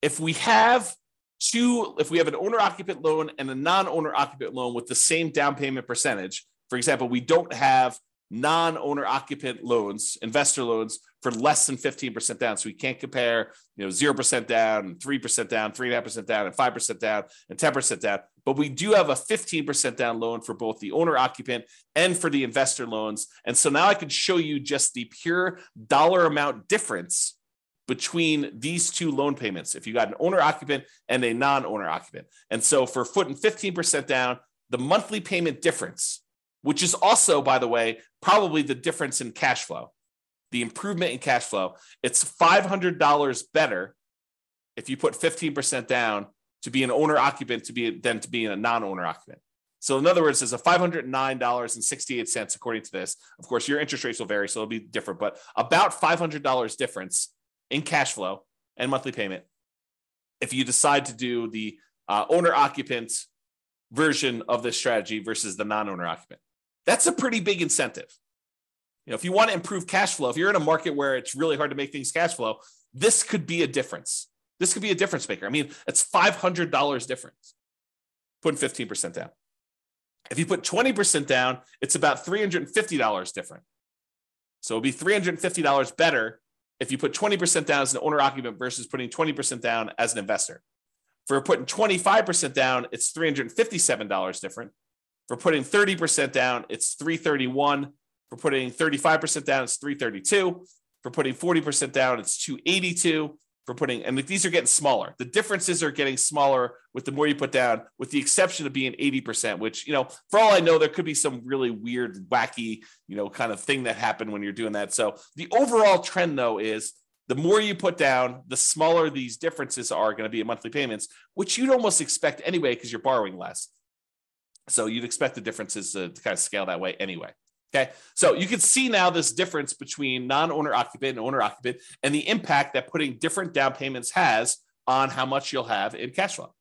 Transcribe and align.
if 0.00 0.20
we 0.20 0.34
have 0.34 0.94
two, 1.38 1.94
if 1.98 2.10
we 2.10 2.18
have 2.18 2.28
an 2.28 2.34
owner 2.34 2.58
occupant 2.58 3.02
loan 3.02 3.30
and 3.38 3.50
a 3.50 3.54
non 3.54 3.88
owner 3.88 4.14
occupant 4.14 4.54
loan 4.54 4.74
with 4.74 4.86
the 4.86 4.94
same 4.94 5.30
down 5.30 5.54
payment 5.54 5.86
percentage, 5.86 6.46
for 6.74 6.78
example, 6.78 7.08
we 7.08 7.20
don't 7.20 7.52
have 7.52 7.96
non-owner 8.32 9.06
occupant 9.06 9.62
loans, 9.62 10.18
investor 10.22 10.64
loans 10.64 10.98
for 11.22 11.30
less 11.30 11.68
than 11.68 11.76
15% 11.76 12.36
down. 12.40 12.56
So 12.56 12.68
we 12.68 12.72
can't 12.72 12.98
compare, 12.98 13.52
you 13.76 13.84
know, 13.84 13.90
0% 13.92 14.46
down, 14.48 14.96
3% 14.96 15.48
down, 15.48 15.70
3.5% 15.70 16.26
down, 16.26 16.46
and 16.46 16.56
5% 16.56 16.98
down, 16.98 17.22
and 17.48 17.56
10% 17.56 18.00
down. 18.00 18.18
But 18.44 18.56
we 18.56 18.68
do 18.68 18.90
have 18.90 19.08
a 19.08 19.14
15% 19.14 19.94
down 19.94 20.18
loan 20.18 20.40
for 20.40 20.52
both 20.52 20.80
the 20.80 20.90
owner 20.90 21.16
occupant 21.16 21.64
and 21.94 22.16
for 22.16 22.28
the 22.28 22.42
investor 22.42 22.88
loans. 22.88 23.28
And 23.44 23.56
so 23.56 23.70
now 23.70 23.86
I 23.86 23.94
can 23.94 24.08
show 24.08 24.38
you 24.38 24.58
just 24.58 24.94
the 24.94 25.04
pure 25.22 25.60
dollar 25.86 26.26
amount 26.26 26.66
difference 26.66 27.38
between 27.86 28.50
these 28.58 28.90
two 28.90 29.12
loan 29.12 29.36
payments 29.36 29.76
if 29.76 29.86
you 29.86 29.94
got 29.94 30.08
an 30.08 30.14
owner 30.18 30.40
occupant 30.40 30.82
and 31.08 31.24
a 31.24 31.32
non 31.32 31.64
owner 31.64 31.88
occupant. 31.88 32.26
And 32.50 32.64
so 32.64 32.84
for 32.84 33.04
putting 33.04 33.36
15% 33.36 34.08
down, 34.08 34.40
the 34.70 34.78
monthly 34.78 35.20
payment 35.20 35.62
difference 35.62 36.23
which 36.64 36.82
is 36.82 36.94
also, 36.94 37.42
by 37.42 37.58
the 37.58 37.68
way, 37.68 37.98
probably 38.22 38.62
the 38.62 38.74
difference 38.74 39.20
in 39.20 39.30
cash 39.32 39.64
flow, 39.64 39.92
the 40.50 40.62
improvement 40.62 41.12
in 41.12 41.18
cash 41.18 41.44
flow. 41.44 41.74
It's 42.02 42.24
$500 42.24 43.44
better 43.52 43.94
if 44.76 44.88
you 44.88 44.96
put 44.96 45.12
15% 45.12 45.86
down 45.86 46.26
to 46.62 46.70
be 46.70 46.82
an 46.82 46.90
owner 46.90 47.18
occupant 47.18 47.64
to 47.64 47.74
be 47.74 48.00
than 48.00 48.18
to 48.20 48.30
be 48.30 48.46
a 48.46 48.56
non-owner 48.56 49.04
occupant. 49.04 49.40
So 49.80 49.98
in 49.98 50.06
other 50.06 50.22
words, 50.22 50.40
there's 50.40 50.54
a 50.54 50.58
$509.68 50.58 52.56
according 52.56 52.82
to 52.84 52.92
this. 52.92 53.16
Of 53.38 53.46
course, 53.46 53.68
your 53.68 53.78
interest 53.78 54.02
rates 54.02 54.18
will 54.18 54.26
vary, 54.26 54.48
so 54.48 54.60
it'll 54.60 54.70
be 54.70 54.78
different, 54.78 55.20
but 55.20 55.36
about 55.56 55.92
$500 55.92 56.76
difference 56.78 57.34
in 57.70 57.82
cash 57.82 58.14
flow 58.14 58.44
and 58.78 58.90
monthly 58.90 59.12
payment 59.12 59.44
if 60.40 60.54
you 60.54 60.64
decide 60.64 61.04
to 61.06 61.14
do 61.14 61.50
the 61.50 61.78
uh, 62.08 62.24
owner 62.30 62.54
occupant 62.54 63.12
version 63.92 64.42
of 64.48 64.62
this 64.62 64.78
strategy 64.78 65.22
versus 65.22 65.58
the 65.58 65.64
non-owner 65.64 66.06
occupant. 66.06 66.40
That's 66.86 67.06
a 67.06 67.12
pretty 67.12 67.40
big 67.40 67.62
incentive. 67.62 68.06
You 69.06 69.10
know, 69.10 69.16
if 69.16 69.24
you 69.24 69.32
want 69.32 69.50
to 69.50 69.54
improve 69.54 69.86
cash 69.86 70.14
flow, 70.14 70.30
if 70.30 70.36
you're 70.36 70.50
in 70.50 70.56
a 70.56 70.60
market 70.60 70.94
where 70.94 71.16
it's 71.16 71.34
really 71.34 71.56
hard 71.56 71.70
to 71.70 71.76
make 71.76 71.92
things 71.92 72.10
cash 72.12 72.34
flow, 72.34 72.58
this 72.92 73.22
could 73.22 73.46
be 73.46 73.62
a 73.62 73.66
difference. 73.66 74.28
This 74.60 74.72
could 74.72 74.82
be 74.82 74.90
a 74.90 74.94
difference 74.94 75.28
maker. 75.28 75.46
I 75.46 75.50
mean, 75.50 75.70
it's 75.86 76.06
$500 76.08 77.06
difference 77.06 77.54
putting 78.42 78.58
15% 78.58 79.12
down. 79.14 79.30
If 80.30 80.38
you 80.38 80.46
put 80.46 80.62
20% 80.62 81.26
down, 81.26 81.58
it's 81.80 81.94
about 81.94 82.24
$350 82.24 83.32
different. 83.32 83.62
So 84.60 84.74
it'll 84.74 84.82
be 84.82 84.92
$350 84.92 85.96
better 85.96 86.40
if 86.80 86.90
you 86.90 86.98
put 86.98 87.12
20% 87.12 87.66
down 87.66 87.82
as 87.82 87.94
an 87.94 88.00
owner 88.02 88.20
occupant 88.20 88.58
versus 88.58 88.86
putting 88.86 89.08
20% 89.08 89.60
down 89.60 89.90
as 89.98 90.12
an 90.12 90.18
investor. 90.18 90.62
For 91.26 91.40
putting 91.40 91.64
25% 91.66 92.52
down, 92.52 92.86
it's 92.92 93.12
$357 93.12 94.40
different. 94.40 94.72
For 95.28 95.36
putting 95.36 95.64
30% 95.64 96.32
down, 96.32 96.66
it's 96.68 96.94
331. 96.94 97.88
For 98.30 98.36
putting 98.36 98.70
35% 98.70 99.44
down, 99.44 99.64
it's 99.64 99.76
332. 99.76 100.64
For 101.02 101.10
putting 101.10 101.34
40% 101.34 101.92
down, 101.92 102.20
it's 102.20 102.44
282. 102.44 103.38
For 103.66 103.74
putting, 103.74 104.04
and 104.04 104.18
these 104.18 104.44
are 104.44 104.50
getting 104.50 104.66
smaller. 104.66 105.14
The 105.18 105.24
differences 105.24 105.82
are 105.82 105.90
getting 105.90 106.18
smaller 106.18 106.74
with 106.92 107.06
the 107.06 107.12
more 107.12 107.26
you 107.26 107.34
put 107.34 107.50
down, 107.50 107.82
with 107.98 108.10
the 108.10 108.18
exception 108.18 108.66
of 108.66 108.74
being 108.74 108.92
80%, 108.92 109.58
which, 109.58 109.86
you 109.86 109.94
know, 109.94 110.06
for 110.30 110.38
all 110.38 110.52
I 110.52 110.60
know, 110.60 110.76
there 110.78 110.90
could 110.90 111.06
be 111.06 111.14
some 111.14 111.40
really 111.44 111.70
weird, 111.70 112.28
wacky, 112.28 112.82
you 113.08 113.16
know, 113.16 113.30
kind 113.30 113.52
of 113.52 113.60
thing 113.60 113.84
that 113.84 113.96
happened 113.96 114.32
when 114.32 114.42
you're 114.42 114.52
doing 114.52 114.72
that. 114.72 114.92
So 114.92 115.16
the 115.36 115.48
overall 115.50 116.00
trend, 116.00 116.38
though, 116.38 116.58
is 116.58 116.92
the 117.28 117.34
more 117.34 117.58
you 117.58 117.74
put 117.74 117.96
down, 117.96 118.42
the 118.48 118.56
smaller 118.56 119.08
these 119.08 119.38
differences 119.38 119.90
are 119.90 120.12
going 120.12 120.24
to 120.24 120.28
be 120.28 120.42
in 120.42 120.46
monthly 120.46 120.70
payments, 120.70 121.08
which 121.32 121.56
you'd 121.56 121.70
almost 121.70 122.02
expect 122.02 122.42
anyway 122.44 122.74
because 122.74 122.92
you're 122.92 123.00
borrowing 123.00 123.38
less. 123.38 123.68
So 124.68 124.86
you'd 124.86 125.04
expect 125.04 125.34
the 125.34 125.40
differences 125.40 125.92
to, 125.92 126.08
to 126.08 126.22
kind 126.22 126.32
of 126.32 126.38
scale 126.38 126.66
that 126.66 126.80
way 126.80 126.94
anyway. 126.98 127.30
Okay. 127.74 127.90
So 128.14 128.34
you 128.34 128.46
can 128.46 128.60
see 128.60 128.88
now 128.88 129.10
this 129.10 129.32
difference 129.32 129.74
between 129.74 130.26
non 130.26 130.52
owner 130.52 130.72
occupant 130.72 131.18
and 131.18 131.26
owner 131.26 131.42
occupant 131.42 131.78
and 132.02 132.14
the 132.14 132.26
impact 132.28 132.74
that 132.74 132.88
putting 132.88 133.18
different 133.18 133.52
down 133.52 133.72
payments 133.72 134.12
has 134.12 134.58
on 134.86 135.10
how 135.10 135.26
much 135.26 135.52
you'll 135.52 135.64
have 135.64 135.94
in 135.94 136.10
cash 136.10 136.36
flow. 136.36 136.54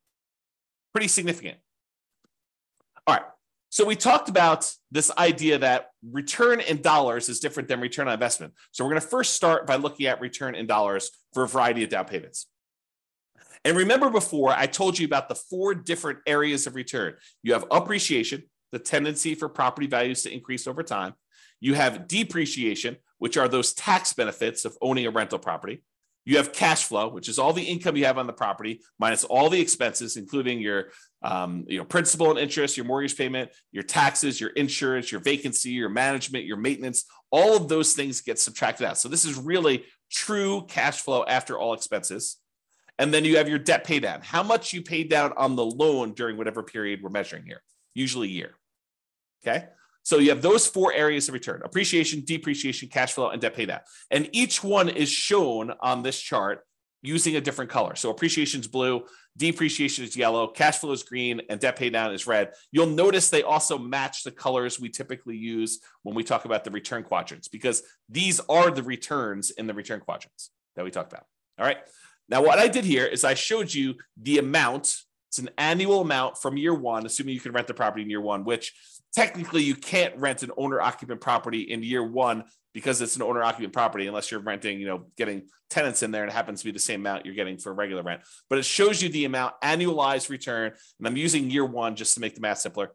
Pretty 0.91 1.07
significant. 1.07 1.57
All 3.05 3.15
right. 3.15 3.25
So 3.69 3.85
we 3.85 3.95
talked 3.95 4.29
about 4.29 4.71
this 4.91 5.11
idea 5.17 5.57
that 5.59 5.89
return 6.11 6.59
in 6.59 6.81
dollars 6.81 7.29
is 7.29 7.39
different 7.39 7.69
than 7.69 7.79
return 7.79 8.07
on 8.07 8.13
investment. 8.13 8.53
So 8.71 8.83
we're 8.83 8.91
going 8.91 9.01
to 9.01 9.07
first 9.07 9.33
start 9.33 9.65
by 9.65 9.75
looking 9.75 10.05
at 10.05 10.21
return 10.21 10.55
in 10.55 10.67
dollars 10.67 11.09
for 11.33 11.43
a 11.43 11.47
variety 11.47 11.83
of 11.83 11.89
down 11.89 12.05
payments. 12.05 12.47
And 13.65 13.77
remember 13.77 14.09
before, 14.09 14.51
I 14.51 14.65
told 14.65 14.99
you 14.99 15.05
about 15.05 15.29
the 15.29 15.35
four 15.35 15.73
different 15.73 16.19
areas 16.25 16.67
of 16.67 16.75
return. 16.75 17.15
You 17.43 17.53
have 17.53 17.65
appreciation, 17.71 18.43
the 18.71 18.79
tendency 18.79 19.35
for 19.35 19.47
property 19.47 19.87
values 19.87 20.23
to 20.23 20.33
increase 20.33 20.67
over 20.67 20.83
time. 20.83 21.13
You 21.61 21.75
have 21.75 22.07
depreciation, 22.07 22.97
which 23.19 23.37
are 23.37 23.47
those 23.47 23.73
tax 23.73 24.11
benefits 24.13 24.65
of 24.65 24.77
owning 24.81 25.05
a 25.05 25.11
rental 25.11 25.39
property. 25.39 25.81
You 26.25 26.37
have 26.37 26.53
cash 26.53 26.85
flow, 26.85 27.09
which 27.09 27.27
is 27.27 27.37
all 27.37 27.51
the 27.51 27.63
income 27.63 27.97
you 27.97 28.05
have 28.05 28.17
on 28.17 28.27
the 28.27 28.33
property 28.33 28.81
minus 28.97 29.23
all 29.25 29.49
the 29.49 29.59
expenses, 29.59 30.15
including 30.15 30.59
your 30.59 30.85
um, 31.21 31.65
you 31.67 31.77
know, 31.77 31.85
principal 31.85 32.29
and 32.31 32.39
interest, 32.39 32.77
your 32.77 32.85
mortgage 32.85 33.17
payment, 33.17 33.51
your 33.71 33.83
taxes, 33.83 34.39
your 34.39 34.51
insurance, 34.51 35.11
your 35.11 35.21
vacancy, 35.21 35.71
your 35.71 35.89
management, 35.89 36.45
your 36.45 36.57
maintenance. 36.57 37.05
All 37.29 37.57
of 37.57 37.67
those 37.67 37.93
things 37.93 38.21
get 38.21 38.39
subtracted 38.39 38.87
out. 38.87 38.97
So 38.97 39.09
this 39.09 39.25
is 39.25 39.37
really 39.37 39.85
true 40.11 40.65
cash 40.67 41.01
flow 41.01 41.25
after 41.27 41.57
all 41.57 41.73
expenses. 41.73 42.37
And 42.99 43.13
then 43.13 43.25
you 43.25 43.37
have 43.37 43.49
your 43.49 43.59
debt 43.59 43.83
pay 43.83 43.99
down. 43.99 44.21
How 44.21 44.43
much 44.43 44.73
you 44.73 44.81
paid 44.81 45.09
down 45.09 45.33
on 45.35 45.55
the 45.55 45.65
loan 45.65 46.13
during 46.13 46.37
whatever 46.37 46.63
period 46.63 47.01
we're 47.01 47.09
measuring 47.09 47.45
here, 47.45 47.61
usually 47.93 48.27
a 48.27 48.31
year. 48.31 48.55
Okay. 49.45 49.65
So 50.03 50.19
you 50.19 50.29
have 50.29 50.41
those 50.41 50.67
four 50.67 50.93
areas 50.93 51.27
of 51.27 51.33
return 51.33 51.61
appreciation, 51.63 52.23
depreciation, 52.25 52.89
cash 52.89 53.13
flow, 53.13 53.29
and 53.29 53.41
debt 53.41 53.55
pay 53.55 53.65
down. 53.65 53.79
And 54.11 54.29
each 54.31 54.63
one 54.63 54.89
is 54.89 55.09
shown 55.09 55.73
on 55.81 56.03
this 56.03 56.19
chart 56.19 56.61
using 57.01 57.35
a 57.35 57.41
different 57.41 57.69
color. 57.69 57.95
So 57.95 58.09
appreciation 58.09 58.61
is 58.61 58.67
blue, 58.67 59.05
depreciation 59.35 60.05
is 60.05 60.15
yellow, 60.15 60.47
cash 60.47 60.79
flow 60.79 60.91
is 60.91 61.03
green, 61.03 61.41
and 61.49 61.59
debt 61.59 61.77
pay 61.77 61.89
down 61.89 62.13
is 62.13 62.27
red. 62.27 62.51
You'll 62.71 62.87
notice 62.87 63.29
they 63.29 63.43
also 63.43 63.77
match 63.77 64.23
the 64.23 64.31
colors 64.31 64.79
we 64.79 64.89
typically 64.89 65.35
use 65.35 65.79
when 66.03 66.15
we 66.15 66.23
talk 66.23 66.45
about 66.45 66.63
the 66.63 66.71
return 66.71 67.03
quadrants 67.03 67.47
because 67.47 67.83
these 68.09 68.39
are 68.49 68.71
the 68.71 68.83
returns 68.83 69.51
in 69.51 69.67
the 69.67 69.73
return 69.73 69.99
quadrants 69.99 70.51
that 70.75 70.85
we 70.85 70.91
talked 70.91 71.11
about. 71.11 71.25
All 71.59 71.65
right. 71.65 71.77
Now, 72.29 72.41
what 72.43 72.59
I 72.59 72.67
did 72.67 72.85
here 72.85 73.05
is 73.05 73.23
I 73.23 73.33
showed 73.33 73.73
you 73.73 73.95
the 74.21 74.39
amount. 74.39 74.95
It's 75.29 75.39
an 75.39 75.49
annual 75.57 76.01
amount 76.01 76.37
from 76.37 76.57
year 76.57 76.73
one, 76.73 77.05
assuming 77.05 77.33
you 77.33 77.41
can 77.41 77.51
rent 77.51 77.67
the 77.67 77.73
property 77.73 78.03
in 78.03 78.09
year 78.09 78.21
one, 78.21 78.43
which 78.45 78.73
technically 79.13 79.63
you 79.63 79.75
can't 79.75 80.15
rent 80.17 80.43
an 80.43 80.51
owner 80.57 80.81
occupant 80.81 81.21
property 81.21 81.61
in 81.61 81.83
year 81.83 82.03
one 82.03 82.45
because 82.73 83.01
it's 83.01 83.15
an 83.15 83.21
owner 83.21 83.43
occupant 83.43 83.73
property 83.73 84.07
unless 84.07 84.31
you're 84.31 84.39
renting, 84.39 84.79
you 84.79 84.87
know, 84.87 85.05
getting 85.15 85.43
tenants 85.69 86.01
in 86.01 86.11
there 86.11 86.23
and 86.23 86.31
it 86.31 86.33
happens 86.33 86.59
to 86.59 86.65
be 86.65 86.71
the 86.71 86.79
same 86.79 87.01
amount 87.01 87.25
you're 87.25 87.35
getting 87.35 87.57
for 87.57 87.73
regular 87.73 88.01
rent. 88.01 88.21
But 88.49 88.59
it 88.59 88.65
shows 88.65 89.01
you 89.01 89.09
the 89.09 89.25
amount 89.25 89.53
annualized 89.63 90.29
return. 90.29 90.71
And 90.99 91.07
I'm 91.07 91.17
using 91.17 91.49
year 91.49 91.65
one 91.65 91.95
just 91.95 92.15
to 92.15 92.19
make 92.19 92.35
the 92.35 92.41
math 92.41 92.59
simpler. 92.59 92.91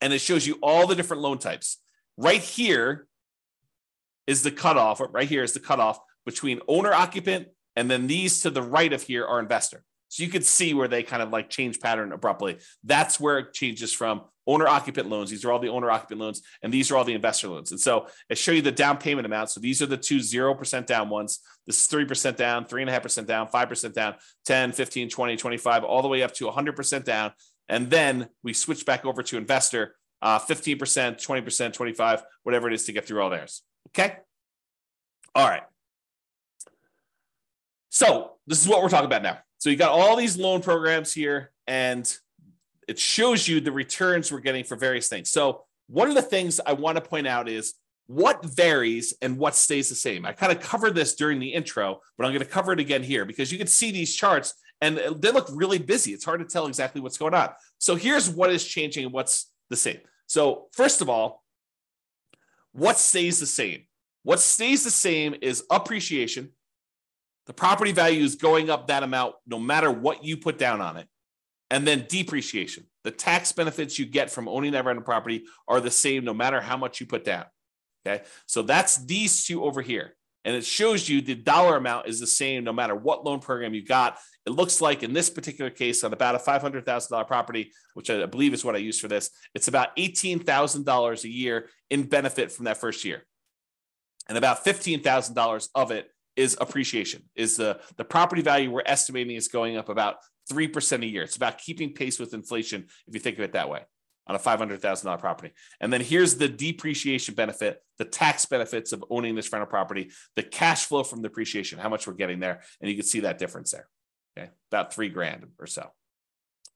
And 0.00 0.12
it 0.12 0.20
shows 0.20 0.46
you 0.46 0.58
all 0.62 0.86
the 0.86 0.94
different 0.94 1.22
loan 1.22 1.38
types. 1.38 1.78
Right 2.16 2.40
here 2.40 3.06
is 4.26 4.42
the 4.42 4.50
cutoff, 4.50 5.00
right 5.10 5.28
here 5.28 5.42
is 5.42 5.52
the 5.52 5.60
cutoff 5.60 5.98
between 6.24 6.60
owner 6.68 6.92
occupant 6.92 7.48
and 7.78 7.88
then 7.88 8.08
these 8.08 8.40
to 8.40 8.50
the 8.50 8.60
right 8.60 8.92
of 8.92 9.02
here 9.02 9.24
are 9.24 9.38
investor. 9.38 9.84
So 10.08 10.24
you 10.24 10.30
could 10.30 10.44
see 10.44 10.74
where 10.74 10.88
they 10.88 11.04
kind 11.04 11.22
of 11.22 11.30
like 11.30 11.48
change 11.48 11.78
pattern 11.78 12.10
abruptly. 12.10 12.58
That's 12.82 13.20
where 13.20 13.38
it 13.38 13.52
changes 13.52 13.92
from 13.92 14.22
owner 14.48 14.66
occupant 14.66 15.08
loans. 15.08 15.30
These 15.30 15.44
are 15.44 15.52
all 15.52 15.60
the 15.60 15.68
owner 15.68 15.88
occupant 15.88 16.18
loans, 16.18 16.42
and 16.60 16.74
these 16.74 16.90
are 16.90 16.96
all 16.96 17.04
the 17.04 17.14
investor 17.14 17.46
loans. 17.46 17.70
And 17.70 17.78
so 17.78 18.08
I 18.28 18.34
show 18.34 18.50
you 18.50 18.62
the 18.62 18.72
down 18.72 18.96
payment 18.96 19.26
amount. 19.26 19.50
So 19.50 19.60
these 19.60 19.80
are 19.80 19.86
the 19.86 19.96
two 19.96 20.16
0% 20.16 20.86
down 20.86 21.08
ones. 21.08 21.38
This 21.68 21.80
is 21.80 21.88
3% 21.88 22.34
down, 22.34 22.64
3.5% 22.64 23.26
down, 23.26 23.46
5% 23.46 23.92
down, 23.92 24.14
10, 24.44 24.72
15, 24.72 25.08
20, 25.08 25.36
25, 25.36 25.84
all 25.84 26.02
the 26.02 26.08
way 26.08 26.24
up 26.24 26.34
to 26.34 26.46
100% 26.46 27.04
down. 27.04 27.32
And 27.68 27.90
then 27.90 28.28
we 28.42 28.54
switch 28.54 28.84
back 28.84 29.04
over 29.04 29.22
to 29.22 29.36
investor, 29.36 29.94
uh, 30.20 30.40
15%, 30.40 30.78
20%, 31.24 31.72
25, 31.72 32.22
whatever 32.42 32.66
it 32.66 32.74
is 32.74 32.86
to 32.86 32.92
get 32.92 33.06
through 33.06 33.22
all 33.22 33.30
theirs. 33.30 33.62
Okay. 33.90 34.16
All 35.36 35.46
right. 35.46 35.62
So 37.90 38.32
this 38.46 38.60
is 38.62 38.68
what 38.68 38.82
we're 38.82 38.88
talking 38.88 39.06
about 39.06 39.22
now. 39.22 39.38
So 39.58 39.70
you 39.70 39.76
got 39.76 39.90
all 39.90 40.16
these 40.16 40.36
loan 40.36 40.62
programs 40.62 41.12
here, 41.12 41.50
and 41.66 42.10
it 42.86 42.98
shows 42.98 43.46
you 43.48 43.60
the 43.60 43.72
returns 43.72 44.30
we're 44.30 44.40
getting 44.40 44.64
for 44.64 44.76
various 44.76 45.08
things. 45.08 45.30
So 45.30 45.64
one 45.88 46.08
of 46.08 46.14
the 46.14 46.22
things 46.22 46.60
I 46.64 46.74
want 46.74 46.96
to 46.96 47.02
point 47.02 47.26
out 47.26 47.48
is 47.48 47.74
what 48.06 48.44
varies 48.44 49.14
and 49.20 49.38
what 49.38 49.54
stays 49.54 49.88
the 49.88 49.94
same. 49.94 50.24
I 50.24 50.32
kind 50.32 50.50
of 50.50 50.60
covered 50.60 50.94
this 50.94 51.14
during 51.14 51.38
the 51.38 51.52
intro, 51.52 52.00
but 52.16 52.24
I'm 52.24 52.32
going 52.32 52.44
to 52.44 52.50
cover 52.50 52.72
it 52.72 52.80
again 52.80 53.02
here 53.02 53.24
because 53.24 53.52
you 53.52 53.58
can 53.58 53.66
see 53.66 53.90
these 53.90 54.14
charts 54.14 54.54
and 54.80 54.96
they 54.96 55.30
look 55.30 55.48
really 55.52 55.78
busy. 55.78 56.12
It's 56.12 56.24
hard 56.24 56.40
to 56.40 56.46
tell 56.46 56.66
exactly 56.66 57.00
what's 57.00 57.18
going 57.18 57.34
on. 57.34 57.50
So 57.78 57.96
here's 57.96 58.30
what 58.30 58.50
is 58.50 58.64
changing 58.64 59.04
and 59.04 59.12
what's 59.12 59.50
the 59.70 59.76
same. 59.76 59.98
So 60.26 60.68
first 60.72 61.00
of 61.02 61.10
all, 61.10 61.42
what 62.72 62.96
stays 62.96 63.40
the 63.40 63.46
same? 63.46 63.84
What 64.22 64.40
stays 64.40 64.84
the 64.84 64.90
same 64.90 65.34
is 65.42 65.64
appreciation. 65.70 66.52
The 67.48 67.54
property 67.54 67.92
value 67.92 68.22
is 68.22 68.34
going 68.34 68.68
up 68.68 68.88
that 68.88 69.02
amount 69.02 69.34
no 69.46 69.58
matter 69.58 69.90
what 69.90 70.22
you 70.22 70.36
put 70.36 70.58
down 70.58 70.82
on 70.82 70.98
it. 70.98 71.08
And 71.70 71.86
then 71.86 72.06
depreciation. 72.06 72.84
The 73.04 73.10
tax 73.10 73.52
benefits 73.52 73.98
you 73.98 74.04
get 74.04 74.30
from 74.30 74.48
owning 74.48 74.72
that 74.72 74.84
rental 74.84 75.02
property 75.02 75.44
are 75.66 75.80
the 75.80 75.90
same 75.90 76.24
no 76.24 76.34
matter 76.34 76.60
how 76.60 76.76
much 76.76 77.00
you 77.00 77.06
put 77.06 77.24
down. 77.24 77.46
Okay. 78.06 78.22
So 78.46 78.60
that's 78.60 78.98
these 78.98 79.46
two 79.46 79.64
over 79.64 79.80
here. 79.80 80.14
And 80.44 80.54
it 80.54 80.64
shows 80.64 81.08
you 81.08 81.22
the 81.22 81.34
dollar 81.34 81.76
amount 81.76 82.06
is 82.06 82.20
the 82.20 82.26
same 82.26 82.64
no 82.64 82.72
matter 82.72 82.94
what 82.94 83.24
loan 83.24 83.40
program 83.40 83.72
you 83.72 83.84
got. 83.84 84.18
It 84.44 84.50
looks 84.50 84.82
like 84.82 85.02
in 85.02 85.14
this 85.14 85.30
particular 85.30 85.70
case, 85.70 86.04
on 86.04 86.12
about 86.12 86.34
a 86.34 86.38
$500,000 86.38 87.26
property, 87.26 87.72
which 87.94 88.10
I 88.10 88.26
believe 88.26 88.52
is 88.52 88.64
what 88.64 88.74
I 88.74 88.78
use 88.78 89.00
for 89.00 89.08
this, 89.08 89.30
it's 89.54 89.68
about 89.68 89.96
$18,000 89.96 91.24
a 91.24 91.28
year 91.28 91.68
in 91.88 92.04
benefit 92.04 92.52
from 92.52 92.66
that 92.66 92.76
first 92.76 93.04
year. 93.06 93.24
And 94.28 94.36
about 94.36 94.64
$15,000 94.64 95.68
of 95.74 95.90
it 95.90 96.10
is 96.38 96.56
appreciation, 96.60 97.24
is 97.34 97.56
the, 97.56 97.80
the 97.96 98.04
property 98.04 98.42
value 98.42 98.70
we're 98.70 98.82
estimating 98.86 99.36
is 99.36 99.48
going 99.48 99.76
up 99.76 99.88
about 99.88 100.16
3% 100.50 101.02
a 101.02 101.06
year. 101.06 101.22
It's 101.22 101.36
about 101.36 101.58
keeping 101.58 101.92
pace 101.92 102.18
with 102.18 102.32
inflation, 102.32 102.86
if 103.06 103.14
you 103.14 103.20
think 103.20 103.38
of 103.38 103.44
it 103.44 103.52
that 103.52 103.68
way 103.68 103.82
on 104.28 104.36
a 104.36 104.38
$500,000 104.38 105.18
property. 105.18 105.52
And 105.80 105.92
then 105.92 106.02
here's 106.02 106.36
the 106.36 106.48
depreciation 106.48 107.34
benefit, 107.34 107.82
the 107.96 108.04
tax 108.04 108.44
benefits 108.46 108.92
of 108.92 109.02
owning 109.10 109.34
this 109.34 109.50
rental 109.50 109.66
property, 109.66 110.10
the 110.36 110.42
cash 110.42 110.84
flow 110.84 111.02
from 111.02 111.22
depreciation, 111.22 111.78
how 111.78 111.88
much 111.88 112.06
we're 112.06 112.12
getting 112.12 112.38
there. 112.38 112.60
And 112.80 112.90
you 112.90 112.96
can 112.96 113.06
see 113.06 113.20
that 113.20 113.38
difference 113.38 113.70
there. 113.70 113.88
Okay. 114.36 114.50
About 114.70 114.92
three 114.92 115.08
grand 115.08 115.46
or 115.58 115.66
so. 115.66 115.90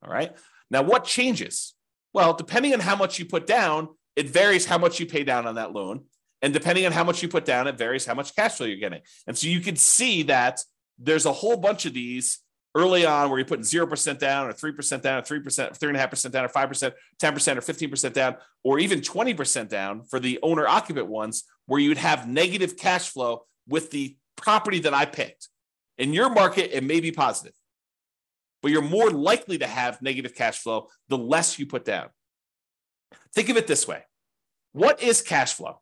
All 0.02 0.10
right. 0.10 0.34
Now, 0.70 0.82
what 0.82 1.04
changes? 1.04 1.74
Well, 2.14 2.32
depending 2.32 2.72
on 2.72 2.80
how 2.80 2.96
much 2.96 3.18
you 3.18 3.26
put 3.26 3.46
down, 3.46 3.88
it 4.16 4.30
varies 4.30 4.66
how 4.66 4.78
much 4.78 4.98
you 4.98 5.06
pay 5.06 5.22
down 5.22 5.46
on 5.46 5.56
that 5.56 5.72
loan. 5.72 6.04
And 6.42 6.52
depending 6.52 6.84
on 6.84 6.92
how 6.92 7.04
much 7.04 7.22
you 7.22 7.28
put 7.28 7.44
down, 7.44 7.68
it 7.68 7.78
varies 7.78 8.04
how 8.04 8.14
much 8.14 8.34
cash 8.34 8.56
flow 8.56 8.66
you're 8.66 8.76
getting. 8.76 9.00
And 9.26 9.38
so 9.38 9.46
you 9.46 9.60
can 9.60 9.76
see 9.76 10.24
that 10.24 10.60
there's 10.98 11.24
a 11.24 11.32
whole 11.32 11.56
bunch 11.56 11.86
of 11.86 11.94
these 11.94 12.40
early 12.74 13.04
on 13.04 13.28
where 13.28 13.38
you're 13.38 13.46
putting 13.46 13.64
0% 13.64 14.18
down 14.18 14.48
or 14.48 14.52
3% 14.52 15.02
down 15.02 15.18
or 15.18 15.22
3%, 15.22 15.78
3.5% 15.78 16.30
down 16.30 16.44
or 16.44 16.48
5%, 16.48 16.92
10% 17.20 17.56
or 17.56 17.60
15% 17.60 18.12
down, 18.12 18.36
or 18.64 18.78
even 18.78 19.00
20% 19.00 19.68
down 19.68 20.02
for 20.04 20.18
the 20.18 20.38
owner 20.42 20.66
occupant 20.66 21.06
ones 21.06 21.44
where 21.66 21.80
you'd 21.80 21.98
have 21.98 22.28
negative 22.28 22.76
cash 22.76 23.10
flow 23.10 23.44
with 23.68 23.90
the 23.90 24.16
property 24.36 24.80
that 24.80 24.94
I 24.94 25.04
picked. 25.04 25.48
In 25.98 26.12
your 26.14 26.30
market, 26.30 26.76
it 26.76 26.82
may 26.82 27.00
be 27.00 27.12
positive, 27.12 27.52
but 28.62 28.70
you're 28.70 28.82
more 28.82 29.10
likely 29.10 29.58
to 29.58 29.66
have 29.66 30.00
negative 30.00 30.34
cash 30.34 30.58
flow 30.58 30.88
the 31.08 31.18
less 31.18 31.58
you 31.58 31.66
put 31.66 31.84
down. 31.84 32.08
Think 33.34 33.50
of 33.50 33.58
it 33.58 33.66
this 33.66 33.86
way 33.86 34.04
What 34.72 35.02
is 35.02 35.20
cash 35.20 35.52
flow? 35.52 35.81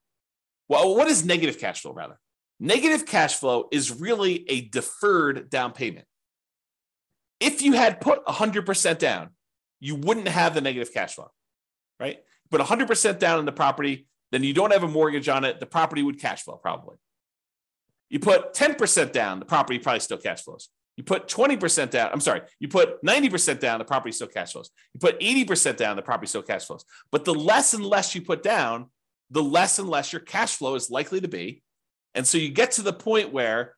Well, 0.70 0.94
what 0.94 1.08
is 1.08 1.24
negative 1.24 1.58
cash 1.58 1.80
flow, 1.80 1.92
rather? 1.92 2.16
Negative 2.60 3.04
cash 3.04 3.34
flow 3.34 3.66
is 3.72 4.00
really 4.00 4.48
a 4.48 4.60
deferred 4.60 5.50
down 5.50 5.72
payment. 5.72 6.06
If 7.40 7.60
you 7.60 7.72
had 7.72 8.00
put 8.00 8.24
100% 8.24 8.98
down, 8.98 9.30
you 9.80 9.96
wouldn't 9.96 10.28
have 10.28 10.54
the 10.54 10.60
negative 10.60 10.94
cash 10.94 11.16
flow, 11.16 11.32
right? 11.98 12.18
Put 12.52 12.60
100% 12.60 13.18
down 13.18 13.40
in 13.40 13.46
the 13.46 13.52
property, 13.52 14.06
then 14.30 14.44
you 14.44 14.54
don't 14.54 14.72
have 14.72 14.84
a 14.84 14.88
mortgage 14.88 15.28
on 15.28 15.44
it. 15.44 15.58
The 15.58 15.66
property 15.66 16.04
would 16.04 16.20
cash 16.20 16.44
flow 16.44 16.54
probably. 16.54 16.98
You 18.08 18.20
put 18.20 18.54
10% 18.54 19.10
down, 19.10 19.40
the 19.40 19.46
property 19.46 19.80
probably 19.80 20.00
still 20.00 20.18
cash 20.18 20.42
flows. 20.42 20.68
You 20.96 21.02
put 21.02 21.26
20% 21.26 21.90
down, 21.90 22.10
I'm 22.12 22.20
sorry, 22.20 22.42
you 22.60 22.68
put 22.68 23.02
90% 23.02 23.58
down, 23.58 23.80
the 23.80 23.84
property 23.84 24.12
still 24.12 24.28
cash 24.28 24.52
flows. 24.52 24.70
You 24.94 25.00
put 25.00 25.18
80% 25.18 25.76
down, 25.76 25.96
the 25.96 26.02
property 26.02 26.28
still 26.28 26.42
cash 26.42 26.66
flows. 26.66 26.84
But 27.10 27.24
the 27.24 27.34
less 27.34 27.74
and 27.74 27.84
less 27.84 28.14
you 28.14 28.22
put 28.22 28.44
down, 28.44 28.90
the 29.30 29.42
less 29.42 29.78
and 29.78 29.88
less 29.88 30.12
your 30.12 30.20
cash 30.20 30.56
flow 30.56 30.74
is 30.74 30.90
likely 30.90 31.20
to 31.20 31.28
be. 31.28 31.62
And 32.14 32.26
so 32.26 32.38
you 32.38 32.48
get 32.48 32.72
to 32.72 32.82
the 32.82 32.92
point 32.92 33.32
where 33.32 33.74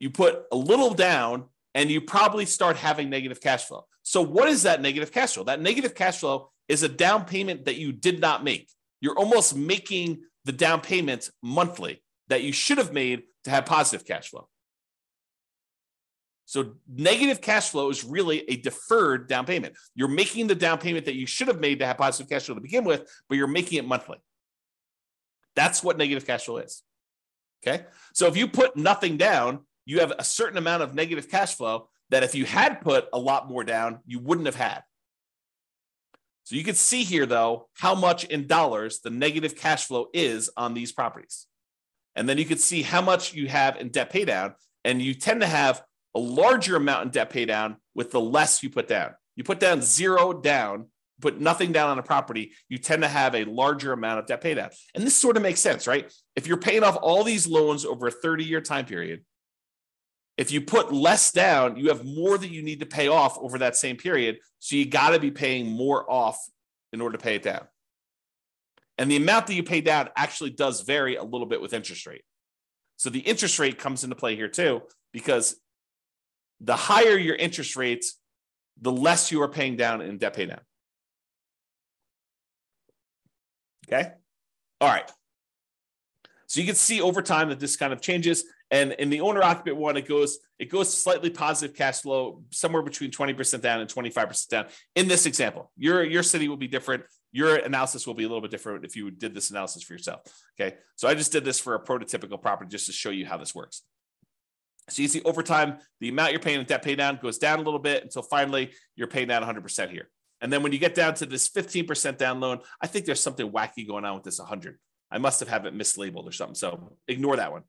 you 0.00 0.10
put 0.10 0.44
a 0.52 0.56
little 0.56 0.92
down 0.92 1.44
and 1.74 1.90
you 1.90 2.00
probably 2.00 2.46
start 2.46 2.76
having 2.76 3.10
negative 3.10 3.40
cash 3.40 3.64
flow. 3.64 3.86
So, 4.02 4.20
what 4.22 4.48
is 4.48 4.64
that 4.64 4.82
negative 4.82 5.12
cash 5.12 5.34
flow? 5.34 5.44
That 5.44 5.60
negative 5.60 5.94
cash 5.94 6.18
flow 6.18 6.50
is 6.68 6.82
a 6.82 6.88
down 6.88 7.24
payment 7.24 7.64
that 7.64 7.76
you 7.76 7.92
did 7.92 8.20
not 8.20 8.44
make. 8.44 8.68
You're 9.00 9.18
almost 9.18 9.56
making 9.56 10.22
the 10.44 10.52
down 10.52 10.80
payment 10.80 11.30
monthly 11.42 12.02
that 12.28 12.42
you 12.42 12.52
should 12.52 12.78
have 12.78 12.92
made 12.92 13.22
to 13.44 13.50
have 13.50 13.66
positive 13.66 14.06
cash 14.06 14.28
flow. 14.28 14.48
So, 16.44 16.74
negative 16.86 17.40
cash 17.40 17.70
flow 17.70 17.88
is 17.88 18.04
really 18.04 18.48
a 18.48 18.56
deferred 18.56 19.28
down 19.28 19.46
payment. 19.46 19.74
You're 19.94 20.08
making 20.08 20.46
the 20.46 20.54
down 20.54 20.78
payment 20.78 21.06
that 21.06 21.14
you 21.14 21.26
should 21.26 21.48
have 21.48 21.60
made 21.60 21.78
to 21.78 21.86
have 21.86 21.96
positive 21.96 22.28
cash 22.28 22.44
flow 22.44 22.54
to 22.54 22.60
begin 22.60 22.84
with, 22.84 23.10
but 23.28 23.38
you're 23.38 23.46
making 23.46 23.78
it 23.78 23.86
monthly. 23.86 24.18
That's 25.56 25.82
what 25.82 25.98
negative 25.98 26.26
cash 26.26 26.44
flow 26.44 26.58
is. 26.58 26.82
Okay. 27.66 27.84
So, 28.12 28.26
if 28.26 28.36
you 28.36 28.48
put 28.48 28.76
nothing 28.76 29.16
down, 29.16 29.60
you 29.86 30.00
have 30.00 30.12
a 30.18 30.24
certain 30.24 30.58
amount 30.58 30.82
of 30.82 30.94
negative 30.94 31.30
cash 31.30 31.54
flow 31.54 31.88
that 32.10 32.22
if 32.22 32.34
you 32.34 32.44
had 32.44 32.80
put 32.80 33.08
a 33.12 33.18
lot 33.18 33.48
more 33.48 33.64
down, 33.64 34.00
you 34.06 34.18
wouldn't 34.18 34.46
have 34.46 34.56
had. 34.56 34.82
So 36.44 36.56
you 36.56 36.64
can 36.64 36.74
see 36.74 37.04
here, 37.04 37.24
though, 37.24 37.68
how 37.74 37.94
much 37.94 38.24
in 38.24 38.46
dollars 38.46 39.00
the 39.00 39.10
negative 39.10 39.56
cash 39.56 39.86
flow 39.86 40.08
is 40.12 40.50
on 40.56 40.74
these 40.74 40.92
properties. 40.92 41.46
And 42.14 42.28
then 42.28 42.36
you 42.38 42.44
can 42.44 42.58
see 42.58 42.82
how 42.82 43.00
much 43.00 43.32
you 43.32 43.48
have 43.48 43.76
in 43.76 43.88
debt 43.88 44.12
paydown. 44.12 44.54
And 44.84 45.00
you 45.00 45.14
tend 45.14 45.40
to 45.40 45.46
have 45.46 45.82
a 46.14 46.20
larger 46.20 46.76
amount 46.76 47.06
in 47.06 47.10
debt 47.10 47.30
paydown 47.30 47.76
with 47.94 48.10
the 48.10 48.20
less 48.20 48.62
you 48.62 48.68
put 48.68 48.86
down. 48.86 49.14
You 49.36 49.42
put 49.42 49.58
down 49.58 49.80
zero 49.80 50.34
down, 50.34 50.88
put 51.20 51.40
nothing 51.40 51.72
down 51.72 51.90
on 51.90 51.98
a 51.98 52.02
property, 52.02 52.52
you 52.68 52.78
tend 52.78 53.02
to 53.02 53.08
have 53.08 53.34
a 53.34 53.44
larger 53.44 53.92
amount 53.92 54.20
of 54.20 54.26
debt 54.26 54.42
paydown. 54.42 54.74
And 54.94 55.04
this 55.04 55.16
sort 55.16 55.36
of 55.36 55.42
makes 55.42 55.60
sense, 55.60 55.86
right? 55.86 56.12
If 56.36 56.46
you're 56.46 56.56
paying 56.56 56.82
off 56.82 56.98
all 57.00 57.24
these 57.24 57.46
loans 57.46 57.84
over 57.84 58.08
a 58.08 58.10
30 58.10 58.44
year 58.44 58.60
time 58.60 58.86
period, 58.86 59.24
if 60.36 60.50
you 60.50 60.60
put 60.60 60.92
less 60.92 61.30
down, 61.30 61.76
you 61.76 61.88
have 61.88 62.04
more 62.04 62.36
that 62.36 62.50
you 62.50 62.62
need 62.62 62.80
to 62.80 62.86
pay 62.86 63.06
off 63.06 63.38
over 63.38 63.58
that 63.58 63.76
same 63.76 63.96
period. 63.96 64.38
So 64.58 64.76
you 64.76 64.84
got 64.84 65.10
to 65.10 65.20
be 65.20 65.30
paying 65.30 65.70
more 65.70 66.10
off 66.10 66.38
in 66.92 67.00
order 67.00 67.16
to 67.16 67.22
pay 67.22 67.36
it 67.36 67.42
down. 67.42 67.66
And 68.98 69.10
the 69.10 69.16
amount 69.16 69.46
that 69.46 69.54
you 69.54 69.62
pay 69.62 69.80
down 69.80 70.08
actually 70.16 70.50
does 70.50 70.82
vary 70.82 71.16
a 71.16 71.22
little 71.22 71.46
bit 71.46 71.60
with 71.60 71.72
interest 71.72 72.06
rate. 72.06 72.22
So 72.96 73.10
the 73.10 73.20
interest 73.20 73.58
rate 73.58 73.78
comes 73.78 74.04
into 74.04 74.16
play 74.16 74.36
here 74.36 74.48
too, 74.48 74.82
because 75.12 75.56
the 76.60 76.76
higher 76.76 77.16
your 77.16 77.36
interest 77.36 77.76
rates, 77.76 78.18
the 78.80 78.92
less 78.92 79.30
you 79.30 79.42
are 79.42 79.48
paying 79.48 79.76
down 79.76 80.00
in 80.00 80.18
debt 80.18 80.34
pay 80.34 80.46
Okay. 83.86 84.12
All 84.80 84.88
right. 84.88 85.10
So 86.46 86.60
you 86.60 86.66
can 86.66 86.74
see 86.74 87.00
over 87.00 87.22
time 87.22 87.48
that 87.48 87.60
this 87.60 87.76
kind 87.76 87.92
of 87.92 88.00
changes. 88.00 88.44
And 88.70 88.92
in 88.92 89.10
the 89.10 89.20
owner 89.20 89.42
occupant 89.42 89.76
one, 89.76 89.96
it 89.96 90.08
goes 90.08 90.38
it 90.58 90.70
goes 90.70 90.92
slightly 90.92 91.30
positive 91.30 91.76
cash 91.76 92.00
flow, 92.00 92.42
somewhere 92.50 92.82
between 92.82 93.10
20% 93.10 93.60
down 93.60 93.80
and 93.80 93.90
25% 93.92 94.48
down. 94.48 94.66
In 94.94 95.08
this 95.08 95.26
example, 95.26 95.70
your 95.76 96.04
your 96.04 96.22
city 96.22 96.48
will 96.48 96.56
be 96.56 96.68
different. 96.68 97.04
Your 97.32 97.56
analysis 97.56 98.06
will 98.06 98.14
be 98.14 98.24
a 98.24 98.28
little 98.28 98.40
bit 98.40 98.50
different 98.50 98.84
if 98.84 98.94
you 98.96 99.10
did 99.10 99.34
this 99.34 99.50
analysis 99.50 99.82
for 99.82 99.92
yourself. 99.92 100.20
Okay. 100.58 100.76
So 100.96 101.08
I 101.08 101.14
just 101.14 101.32
did 101.32 101.44
this 101.44 101.58
for 101.58 101.74
a 101.74 101.82
prototypical 101.82 102.40
property 102.40 102.70
just 102.70 102.86
to 102.86 102.92
show 102.92 103.10
you 103.10 103.26
how 103.26 103.36
this 103.36 103.54
works. 103.54 103.82
So 104.90 105.02
you 105.02 105.08
see 105.08 105.22
over 105.22 105.42
time, 105.42 105.78
the 106.00 106.08
amount 106.10 106.32
you're 106.32 106.40
paying 106.40 106.60
in 106.60 106.66
debt 106.66 106.82
pay 106.82 106.94
down 106.94 107.18
goes 107.22 107.38
down 107.38 107.58
a 107.58 107.62
little 107.62 107.78
bit 107.78 108.02
until 108.02 108.22
finally 108.22 108.72
you're 108.96 109.08
paying 109.08 109.28
down 109.28 109.42
100% 109.42 109.90
here. 109.90 110.10
And 110.44 110.52
then 110.52 110.62
when 110.62 110.72
you 110.72 110.78
get 110.78 110.94
down 110.94 111.14
to 111.14 111.26
this 111.26 111.48
15% 111.48 112.18
down 112.18 112.38
loan, 112.38 112.60
I 112.78 112.86
think 112.86 113.06
there's 113.06 113.22
something 113.22 113.50
wacky 113.50 113.88
going 113.88 114.04
on 114.04 114.16
with 114.16 114.24
this 114.24 114.38
100. 114.38 114.78
I 115.10 115.16
must 115.16 115.40
have 115.40 115.48
had 115.48 115.64
it 115.64 115.74
mislabeled 115.74 116.26
or 116.26 116.32
something. 116.32 116.54
So 116.54 116.98
ignore 117.08 117.36
that 117.36 117.50
one. 117.50 117.62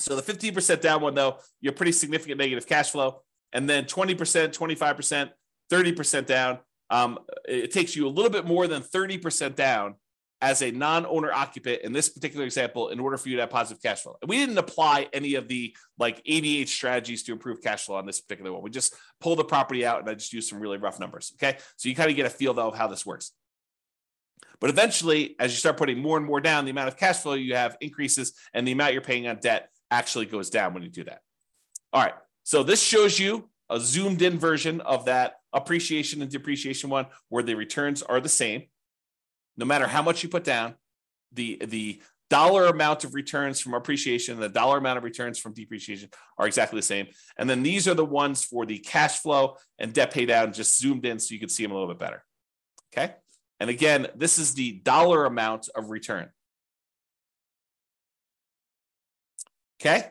So 0.00 0.16
the 0.16 0.22
15% 0.22 0.80
down 0.80 1.00
one, 1.00 1.14
though, 1.14 1.36
you're 1.60 1.72
pretty 1.72 1.92
significant 1.92 2.38
negative 2.38 2.66
cash 2.66 2.90
flow. 2.90 3.22
And 3.52 3.70
then 3.70 3.84
20%, 3.84 4.16
25%, 4.16 5.30
30% 5.70 6.26
down. 6.26 6.58
Um, 6.90 7.20
it 7.46 7.70
takes 7.70 7.94
you 7.94 8.08
a 8.08 8.10
little 8.10 8.32
bit 8.32 8.46
more 8.46 8.66
than 8.66 8.82
30% 8.82 9.54
down 9.54 9.94
as 10.42 10.60
a 10.60 10.72
non-owner 10.72 11.32
occupant 11.32 11.82
in 11.82 11.92
this 11.92 12.08
particular 12.08 12.44
example 12.44 12.88
in 12.88 12.98
order 12.98 13.16
for 13.16 13.28
you 13.28 13.36
to 13.36 13.42
have 13.42 13.50
positive 13.50 13.80
cash 13.80 14.02
flow. 14.02 14.16
And 14.20 14.28
we 14.28 14.36
didn't 14.36 14.58
apply 14.58 15.08
any 15.12 15.36
of 15.36 15.46
the 15.46 15.74
like 15.98 16.20
88 16.26 16.68
strategies 16.68 17.22
to 17.22 17.32
improve 17.32 17.62
cash 17.62 17.86
flow 17.86 17.94
on 17.94 18.06
this 18.06 18.20
particular 18.20 18.52
one. 18.52 18.60
We 18.60 18.70
just 18.70 18.94
pulled 19.20 19.38
the 19.38 19.44
property 19.44 19.86
out 19.86 20.00
and 20.00 20.10
I 20.10 20.14
just 20.14 20.32
used 20.32 20.48
some 20.48 20.58
really 20.58 20.78
rough 20.78 20.98
numbers. 20.98 21.32
Okay. 21.36 21.58
So 21.76 21.88
you 21.88 21.94
kind 21.94 22.10
of 22.10 22.16
get 22.16 22.26
a 22.26 22.30
feel 22.30 22.54
though 22.54 22.68
of 22.68 22.76
how 22.76 22.88
this 22.88 23.06
works. 23.06 23.30
But 24.60 24.68
eventually, 24.68 25.36
as 25.38 25.52
you 25.52 25.58
start 25.58 25.76
putting 25.76 26.00
more 26.00 26.16
and 26.16 26.26
more 26.26 26.40
down, 26.40 26.64
the 26.64 26.72
amount 26.72 26.88
of 26.88 26.96
cash 26.96 27.18
flow 27.18 27.34
you 27.34 27.54
have 27.54 27.76
increases 27.80 28.32
and 28.52 28.66
the 28.66 28.72
amount 28.72 28.94
you're 28.94 29.02
paying 29.02 29.28
on 29.28 29.36
debt 29.36 29.68
actually 29.92 30.26
goes 30.26 30.50
down 30.50 30.74
when 30.74 30.82
you 30.82 30.88
do 30.88 31.04
that. 31.04 31.20
All 31.92 32.02
right. 32.02 32.14
So 32.42 32.64
this 32.64 32.82
shows 32.82 33.16
you 33.16 33.48
a 33.70 33.78
zoomed 33.78 34.22
in 34.22 34.40
version 34.40 34.80
of 34.80 35.04
that 35.04 35.34
appreciation 35.52 36.20
and 36.20 36.30
depreciation 36.30 36.90
one 36.90 37.06
where 37.28 37.44
the 37.44 37.54
returns 37.54 38.02
are 38.02 38.20
the 38.20 38.28
same. 38.28 38.64
No 39.56 39.64
matter 39.64 39.86
how 39.86 40.02
much 40.02 40.22
you 40.22 40.28
put 40.28 40.44
down, 40.44 40.74
the, 41.32 41.60
the 41.64 42.02
dollar 42.30 42.66
amount 42.66 43.04
of 43.04 43.14
returns 43.14 43.60
from 43.60 43.74
appreciation 43.74 44.34
and 44.34 44.42
the 44.42 44.48
dollar 44.48 44.78
amount 44.78 44.96
of 44.96 45.04
returns 45.04 45.38
from 45.38 45.52
depreciation 45.52 46.08
are 46.38 46.46
exactly 46.46 46.78
the 46.78 46.82
same. 46.82 47.06
And 47.36 47.48
then 47.48 47.62
these 47.62 47.86
are 47.86 47.94
the 47.94 48.04
ones 48.04 48.42
for 48.42 48.64
the 48.64 48.78
cash 48.78 49.18
flow 49.18 49.56
and 49.78 49.92
debt 49.92 50.12
pay 50.12 50.24
down, 50.24 50.52
just 50.52 50.78
zoomed 50.78 51.04
in 51.04 51.18
so 51.18 51.34
you 51.34 51.40
can 51.40 51.50
see 51.50 51.62
them 51.62 51.72
a 51.72 51.74
little 51.74 51.88
bit 51.88 51.98
better. 51.98 52.24
Okay. 52.92 53.14
And 53.60 53.68
again, 53.68 54.08
this 54.16 54.38
is 54.38 54.54
the 54.54 54.80
dollar 54.82 55.24
amount 55.26 55.68
of 55.74 55.90
return. 55.90 56.30
Okay. 59.80 60.06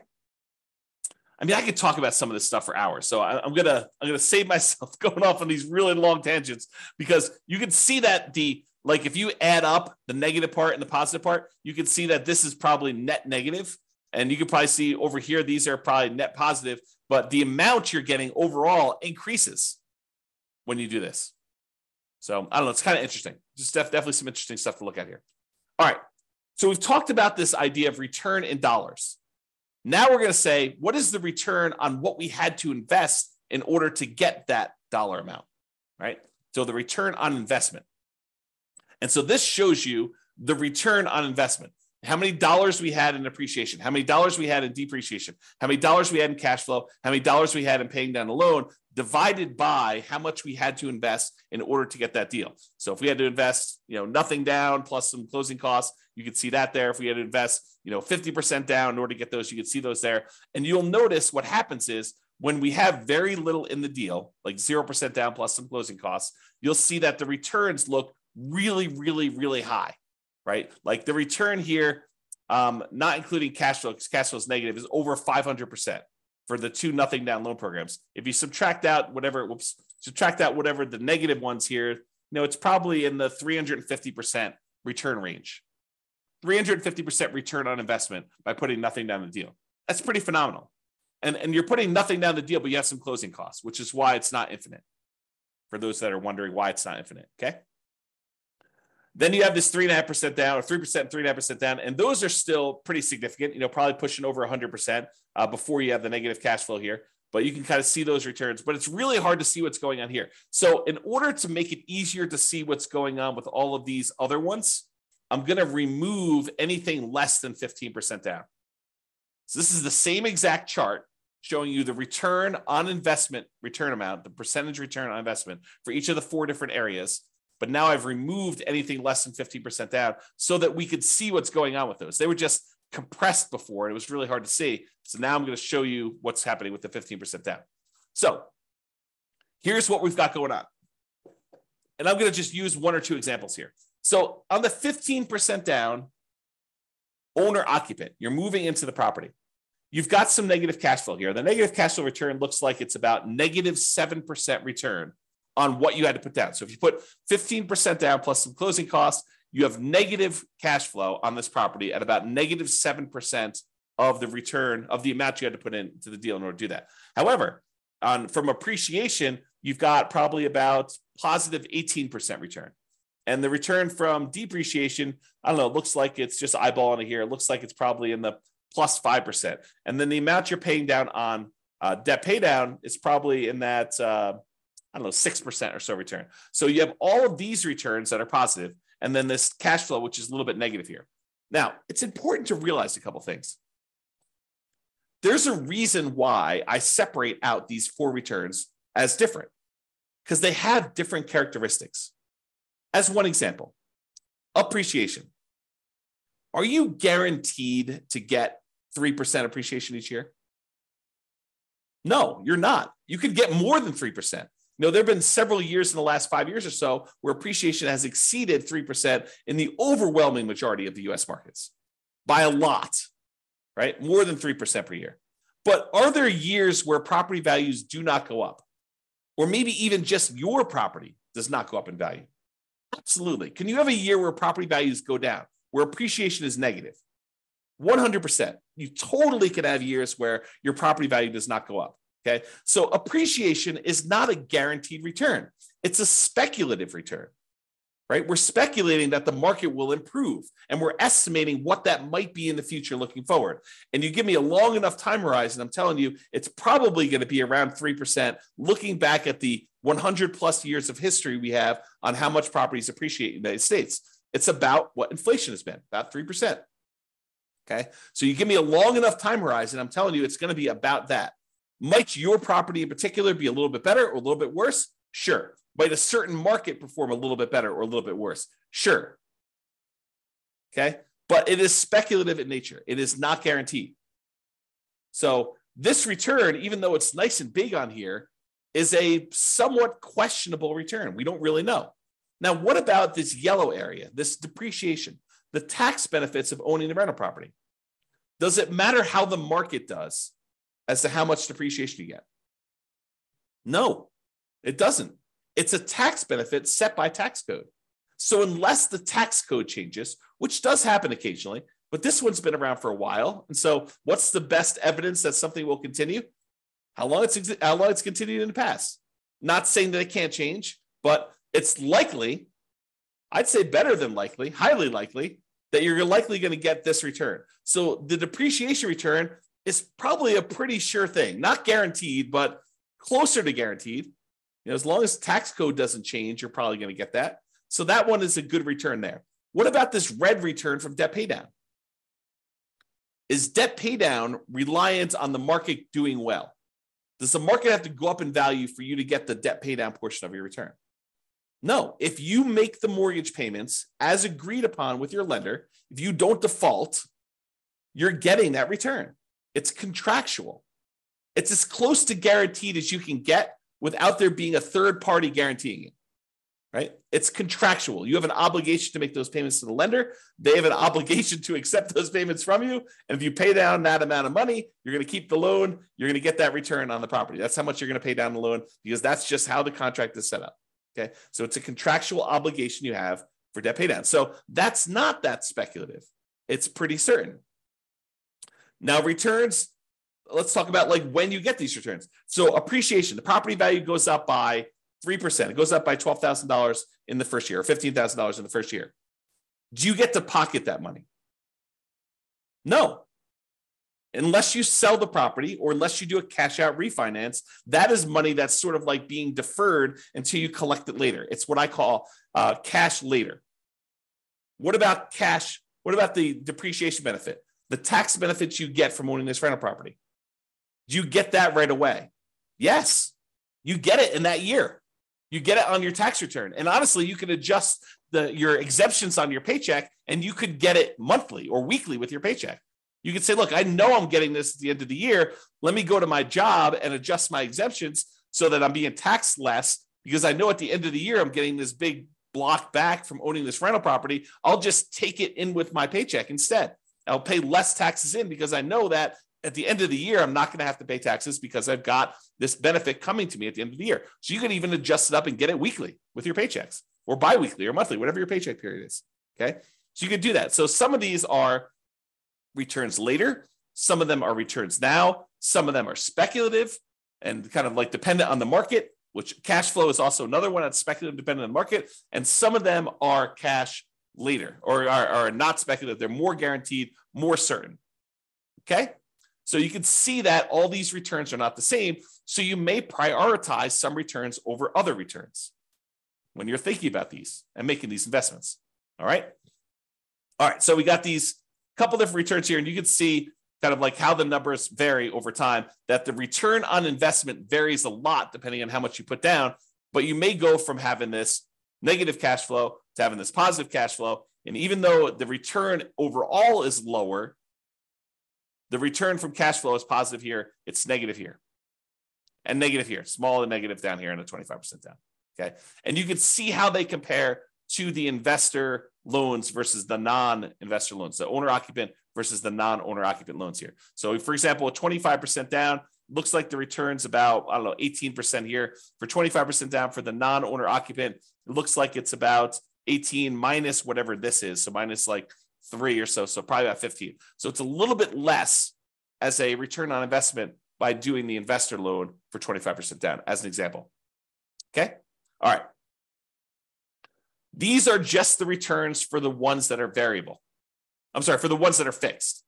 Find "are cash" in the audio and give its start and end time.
473.02-473.86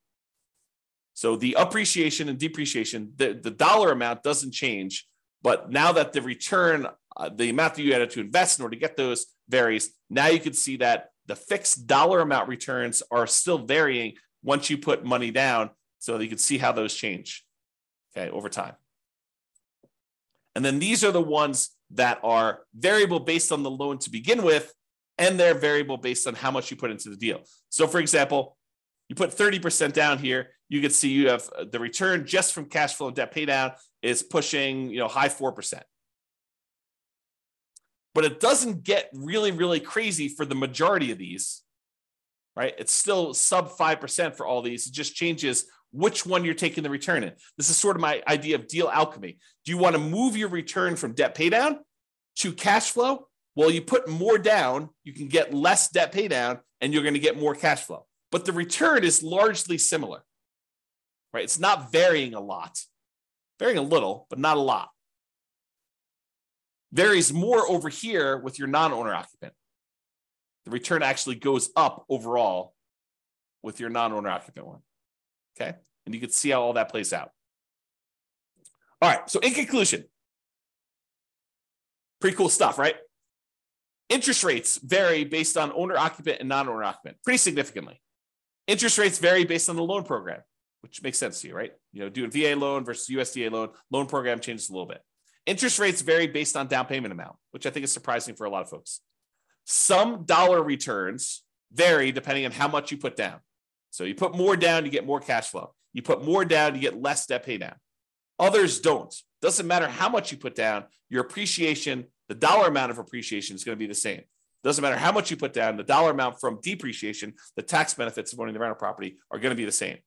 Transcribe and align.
So 1.13 1.35
the 1.35 1.55
appreciation 1.59 2.29
and 2.29 2.39
depreciation, 2.39 3.11
the, 3.17 3.33
the 3.33 3.51
dollar 3.51 3.91
amount 3.91 4.23
doesn't 4.23 4.51
change, 4.51 5.07
but 5.43 5.69
now 5.69 5.91
that 5.91 6.13
the 6.13 6.21
return, 6.21 6.87
uh, 7.15 7.29
the 7.29 7.49
amount 7.49 7.75
that 7.75 7.83
you 7.83 7.93
had 7.93 8.09
to 8.09 8.19
invest 8.19 8.57
in 8.57 8.63
order 8.63 8.75
to 8.75 8.79
get 8.79 8.97
those 8.97 9.27
varies, 9.49 9.91
now 10.09 10.27
you 10.27 10.39
can 10.39 10.53
see 10.53 10.77
that 10.77 11.09
the 11.25 11.35
fixed 11.35 11.87
dollar 11.87 12.21
amount 12.21 12.47
returns 12.47 13.01
are 13.11 13.27
still 13.27 13.57
varying 13.57 14.13
once 14.43 14.69
you 14.69 14.77
put 14.77 15.05
money 15.05 15.31
down 15.31 15.69
so 15.99 16.19
you 16.19 16.27
can 16.27 16.37
see 16.37 16.57
how 16.57 16.71
those 16.71 16.93
change 16.93 17.45
okay 18.15 18.29
over 18.29 18.49
time. 18.49 18.73
And 20.55 20.63
then 20.63 20.79
these 20.79 21.03
are 21.03 21.11
the 21.11 21.21
ones 21.21 21.69
that 21.91 22.19
are 22.23 22.61
variable 22.75 23.19
based 23.19 23.51
on 23.51 23.63
the 23.63 23.71
loan 23.71 23.97
to 23.99 24.09
begin 24.09 24.43
with 24.43 24.73
and 25.17 25.39
they're 25.39 25.53
variable 25.53 25.97
based 25.97 26.27
on 26.27 26.35
how 26.35 26.51
much 26.51 26.71
you 26.71 26.77
put 26.77 26.91
into 26.91 27.09
the 27.09 27.15
deal. 27.15 27.41
So 27.69 27.87
for 27.87 27.99
example 27.99 28.57
you 29.09 29.15
put 29.15 29.31
30% 29.31 29.93
down 29.93 30.17
here, 30.17 30.49
you 30.69 30.81
can 30.81 30.89
see 30.89 31.09
you 31.09 31.29
have 31.29 31.49
uh, 31.57 31.65
the 31.71 31.79
return 31.79 32.25
just 32.25 32.53
from 32.53 32.65
cash 32.65 32.95
flow 32.95 33.07
and 33.07 33.15
debt 33.15 33.31
pay 33.31 33.45
down 33.45 33.73
is 34.01 34.23
pushing, 34.23 34.89
you 34.89 34.99
know, 34.99 35.07
high 35.07 35.29
4%. 35.29 35.81
But 38.13 38.25
it 38.25 38.39
doesn't 38.39 38.83
get 38.83 39.09
really, 39.13 39.51
really 39.51 39.79
crazy 39.79 40.27
for 40.27 40.45
the 40.45 40.55
majority 40.55 41.11
of 41.11 41.17
these, 41.17 41.63
right? 42.55 42.73
It's 42.77 42.93
still 42.93 43.33
sub 43.33 43.71
5% 43.71 44.35
for 44.35 44.45
all 44.45 44.61
these. 44.61 44.87
It 44.87 44.93
just 44.93 45.15
changes 45.15 45.65
which 45.91 46.25
one 46.25 46.43
you're 46.43 46.53
taking 46.53 46.83
the 46.83 46.89
return 46.89 47.23
in. 47.23 47.33
This 47.57 47.69
is 47.69 47.77
sort 47.77 47.95
of 47.95 48.01
my 48.01 48.21
idea 48.27 48.55
of 48.55 48.67
deal 48.67 48.89
alchemy. 48.89 49.37
Do 49.65 49.71
you 49.71 49.77
want 49.77 49.95
to 49.95 50.01
move 50.01 50.35
your 50.35 50.49
return 50.49 50.95
from 50.95 51.13
debt 51.13 51.35
pay 51.35 51.49
down 51.49 51.79
to 52.37 52.51
cash 52.51 52.91
flow? 52.91 53.27
Well, 53.55 53.69
you 53.69 53.81
put 53.81 54.07
more 54.07 54.39
down, 54.39 54.89
you 55.03 55.13
can 55.13 55.27
get 55.27 55.53
less 55.53 55.89
debt 55.89 56.11
pay 56.11 56.27
down, 56.27 56.59
and 56.81 56.91
you're 56.91 57.03
going 57.03 57.13
to 57.13 57.19
get 57.19 57.39
more 57.39 57.53
cash 57.53 57.83
flow. 57.83 58.05
But 58.31 58.45
the 58.45 58.51
return 58.51 59.03
is 59.03 59.21
largely 59.21 59.77
similar, 59.77 60.23
right? 61.33 61.43
It's 61.43 61.59
not 61.59 61.91
varying 61.91 62.33
a 62.33 62.39
lot, 62.39 62.79
varying 63.59 63.77
a 63.77 63.83
little, 63.83 64.25
but 64.31 64.39
not 64.39 64.57
a 64.57 64.61
lot. 64.61 64.89
Varies 66.93 67.33
more 67.33 67.67
over 67.67 67.89
here 67.89 68.37
with 68.37 68.59
your 68.59 68.67
non 68.67 68.93
owner 68.93 69.13
occupant. 69.13 69.53
The 70.65 70.71
return 70.71 71.01
actually 71.01 71.35
goes 71.35 71.71
up 71.75 72.05
overall 72.07 72.75
with 73.63 73.79
your 73.79 73.89
non 73.89 74.13
owner 74.13 74.29
occupant 74.29 74.67
one. 74.67 74.79
Okay. 75.59 75.75
And 76.05 76.13
you 76.13 76.21
can 76.21 76.29
see 76.29 76.51
how 76.51 76.61
all 76.61 76.73
that 76.73 76.89
plays 76.89 77.11
out. 77.11 77.31
All 79.01 79.09
right. 79.09 79.27
So, 79.27 79.39
in 79.39 79.53
conclusion, 79.53 80.05
pretty 82.21 82.37
cool 82.37 82.49
stuff, 82.49 82.77
right? 82.77 82.95
Interest 84.09 84.43
rates 84.43 84.79
vary 84.83 85.23
based 85.23 85.57
on 85.57 85.71
owner 85.73 85.97
occupant 85.97 86.41
and 86.41 86.49
non 86.49 86.69
owner 86.69 86.83
occupant 86.83 87.17
pretty 87.23 87.37
significantly. 87.37 87.99
Interest 88.67 88.99
rates 88.99 89.17
vary 89.17 89.45
based 89.45 89.67
on 89.67 89.75
the 89.75 89.83
loan 89.83 90.03
program, 90.03 90.41
which 90.81 91.01
makes 91.01 91.17
sense 91.17 91.41
to 91.41 91.47
you, 91.47 91.55
right? 91.55 91.71
You 91.91 92.01
know, 92.01 92.09
doing 92.09 92.29
VA 92.29 92.55
loan 92.55 92.85
versus 92.85 93.13
USDA 93.13 93.49
loan, 93.49 93.69
loan 93.89 94.05
program 94.05 94.39
changes 94.39 94.69
a 94.69 94.73
little 94.73 94.87
bit. 94.87 95.01
Interest 95.45 95.77
rates 95.79 96.01
vary 96.01 96.27
based 96.27 96.55
on 96.55 96.67
down 96.67 96.85
payment 96.85 97.11
amount, 97.11 97.35
which 97.51 97.65
I 97.65 97.69
think 97.69 97.83
is 97.83 97.91
surprising 97.91 98.35
for 98.35 98.45
a 98.45 98.49
lot 98.49 98.61
of 98.61 98.69
folks. 98.69 99.01
Some 99.65 100.23
dollar 100.23 100.61
returns 100.61 101.43
vary 101.71 102.11
depending 102.11 102.45
on 102.45 102.51
how 102.51 102.67
much 102.67 102.91
you 102.91 102.97
put 102.97 103.15
down. 103.15 103.39
So 103.89 104.03
you 104.05 104.15
put 104.15 104.35
more 104.35 104.55
down, 104.55 104.85
you 104.85 104.91
get 104.91 105.05
more 105.05 105.19
cash 105.19 105.49
flow. 105.49 105.73
You 105.91 106.01
put 106.01 106.23
more 106.23 106.45
down, 106.45 106.75
you 106.75 106.81
get 106.81 106.99
less 106.99 107.25
debt 107.25 107.45
pay 107.45 107.57
down. 107.57 107.75
Others 108.39 108.79
don't. 108.79 109.13
Doesn't 109.41 109.67
matter 109.67 109.87
how 109.87 110.09
much 110.09 110.31
you 110.31 110.37
put 110.37 110.55
down, 110.55 110.85
your 111.09 111.21
appreciation, 111.21 112.05
the 112.29 112.35
dollar 112.35 112.67
amount 112.67 112.91
of 112.91 112.97
appreciation 112.97 113.55
is 113.55 113.63
going 113.63 113.77
to 113.77 113.79
be 113.79 113.87
the 113.87 113.93
same. 113.93 114.21
Doesn't 114.63 114.81
matter 114.81 114.97
how 114.97 115.11
much 115.11 115.29
you 115.29 115.37
put 115.37 115.53
down, 115.53 115.75
the 115.75 115.83
dollar 115.83 116.11
amount 116.11 116.39
from 116.39 116.59
depreciation, 116.61 117.33
the 117.57 117.61
tax 117.61 117.93
benefits 117.93 118.31
of 118.31 118.39
owning 118.39 118.53
the 118.53 118.59
rental 118.59 118.77
property 118.77 119.17
are 119.29 119.39
going 119.39 119.51
to 119.51 119.57
be 119.57 119.65
the 119.65 119.71
same. 119.71 119.97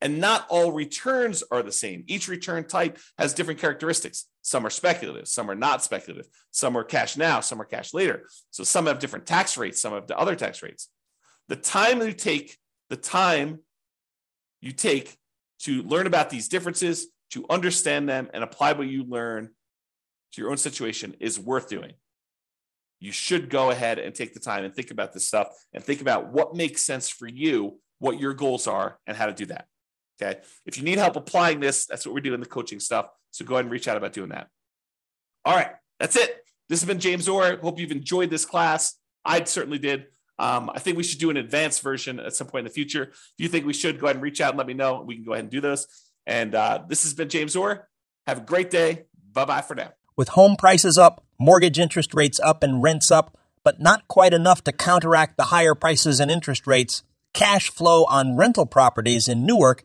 And 0.00 0.20
not 0.20 0.46
all 0.50 0.72
returns 0.72 1.42
are 1.50 1.62
the 1.62 1.72
same. 1.72 2.04
Each 2.06 2.28
return 2.28 2.68
type 2.68 2.98
has 3.16 3.32
different 3.32 3.60
characteristics. 3.60 4.26
Some 4.44 4.66
are 4.66 4.70
speculative, 4.70 5.26
some 5.26 5.50
are 5.50 5.54
not 5.54 5.82
speculative, 5.82 6.28
some 6.50 6.76
are 6.76 6.84
cash 6.84 7.16
now, 7.16 7.40
some 7.40 7.62
are 7.62 7.64
cash 7.64 7.94
later. 7.94 8.28
So 8.50 8.62
some 8.62 8.84
have 8.84 8.98
different 8.98 9.24
tax 9.24 9.56
rates, 9.56 9.80
some 9.80 9.94
have 9.94 10.06
the 10.06 10.18
other 10.18 10.36
tax 10.36 10.62
rates. 10.62 10.90
The 11.48 11.56
time 11.56 12.02
you 12.02 12.12
take 12.12 12.58
the 12.90 12.96
time 12.96 13.60
you 14.60 14.72
take 14.72 15.16
to 15.60 15.82
learn 15.84 16.06
about 16.06 16.28
these 16.28 16.48
differences, 16.48 17.06
to 17.30 17.46
understand 17.48 18.06
them, 18.06 18.28
and 18.34 18.44
apply 18.44 18.74
what 18.74 18.86
you 18.86 19.04
learn 19.04 19.48
to 20.32 20.40
your 20.42 20.50
own 20.50 20.58
situation 20.58 21.16
is 21.20 21.40
worth 21.40 21.70
doing. 21.70 21.94
You 23.00 23.12
should 23.12 23.48
go 23.48 23.70
ahead 23.70 23.98
and 23.98 24.14
take 24.14 24.34
the 24.34 24.40
time 24.40 24.64
and 24.64 24.74
think 24.74 24.90
about 24.90 25.14
this 25.14 25.26
stuff 25.26 25.48
and 25.72 25.82
think 25.82 26.02
about 26.02 26.32
what 26.32 26.54
makes 26.54 26.82
sense 26.82 27.08
for 27.08 27.26
you, 27.26 27.80
what 27.98 28.20
your 28.20 28.34
goals 28.34 28.66
are, 28.66 28.98
and 29.06 29.16
how 29.16 29.24
to 29.24 29.32
do 29.32 29.46
that. 29.46 29.68
Okay. 30.22 30.40
If 30.64 30.78
you 30.78 30.84
need 30.84 30.98
help 30.98 31.16
applying 31.16 31.60
this, 31.60 31.86
that's 31.86 32.06
what 32.06 32.14
we 32.14 32.20
do 32.20 32.34
in 32.34 32.40
the 32.40 32.46
coaching 32.46 32.80
stuff. 32.80 33.08
So 33.30 33.44
go 33.44 33.54
ahead 33.54 33.64
and 33.64 33.72
reach 33.72 33.88
out 33.88 33.96
about 33.96 34.12
doing 34.12 34.30
that. 34.30 34.48
All 35.44 35.56
right. 35.56 35.72
That's 35.98 36.16
it. 36.16 36.44
This 36.68 36.80
has 36.80 36.86
been 36.86 37.00
James 37.00 37.28
Orr. 37.28 37.56
Hope 37.56 37.78
you've 37.78 37.90
enjoyed 37.90 38.30
this 38.30 38.44
class. 38.44 38.94
I 39.24 39.42
certainly 39.44 39.78
did. 39.78 40.06
Um, 40.38 40.70
I 40.74 40.78
think 40.78 40.96
we 40.96 41.02
should 41.02 41.20
do 41.20 41.30
an 41.30 41.36
advanced 41.36 41.82
version 41.82 42.18
at 42.18 42.34
some 42.34 42.46
point 42.46 42.60
in 42.60 42.64
the 42.64 42.74
future. 42.74 43.04
If 43.04 43.34
you 43.38 43.48
think 43.48 43.66
we 43.66 43.72
should, 43.72 44.00
go 44.00 44.06
ahead 44.06 44.16
and 44.16 44.22
reach 44.22 44.40
out 44.40 44.50
and 44.50 44.58
let 44.58 44.66
me 44.66 44.74
know. 44.74 45.02
We 45.06 45.16
can 45.16 45.24
go 45.24 45.32
ahead 45.32 45.44
and 45.44 45.50
do 45.50 45.60
those. 45.60 45.86
And 46.26 46.54
uh, 46.54 46.82
this 46.88 47.02
has 47.04 47.14
been 47.14 47.28
James 47.28 47.54
Orr. 47.54 47.88
Have 48.26 48.38
a 48.38 48.42
great 48.42 48.70
day. 48.70 49.04
Bye 49.32 49.44
bye 49.44 49.60
for 49.60 49.74
now. 49.74 49.92
With 50.16 50.30
home 50.30 50.56
prices 50.56 50.96
up, 50.96 51.24
mortgage 51.38 51.78
interest 51.78 52.14
rates 52.14 52.40
up, 52.40 52.62
and 52.62 52.82
rents 52.82 53.10
up, 53.10 53.36
but 53.62 53.80
not 53.80 54.08
quite 54.08 54.32
enough 54.32 54.62
to 54.64 54.72
counteract 54.72 55.36
the 55.36 55.44
higher 55.44 55.74
prices 55.74 56.20
and 56.20 56.30
interest 56.30 56.66
rates, 56.66 57.02
cash 57.32 57.70
flow 57.70 58.04
on 58.04 58.36
rental 58.36 58.66
properties 58.66 59.28
in 59.28 59.44
Newark 59.44 59.84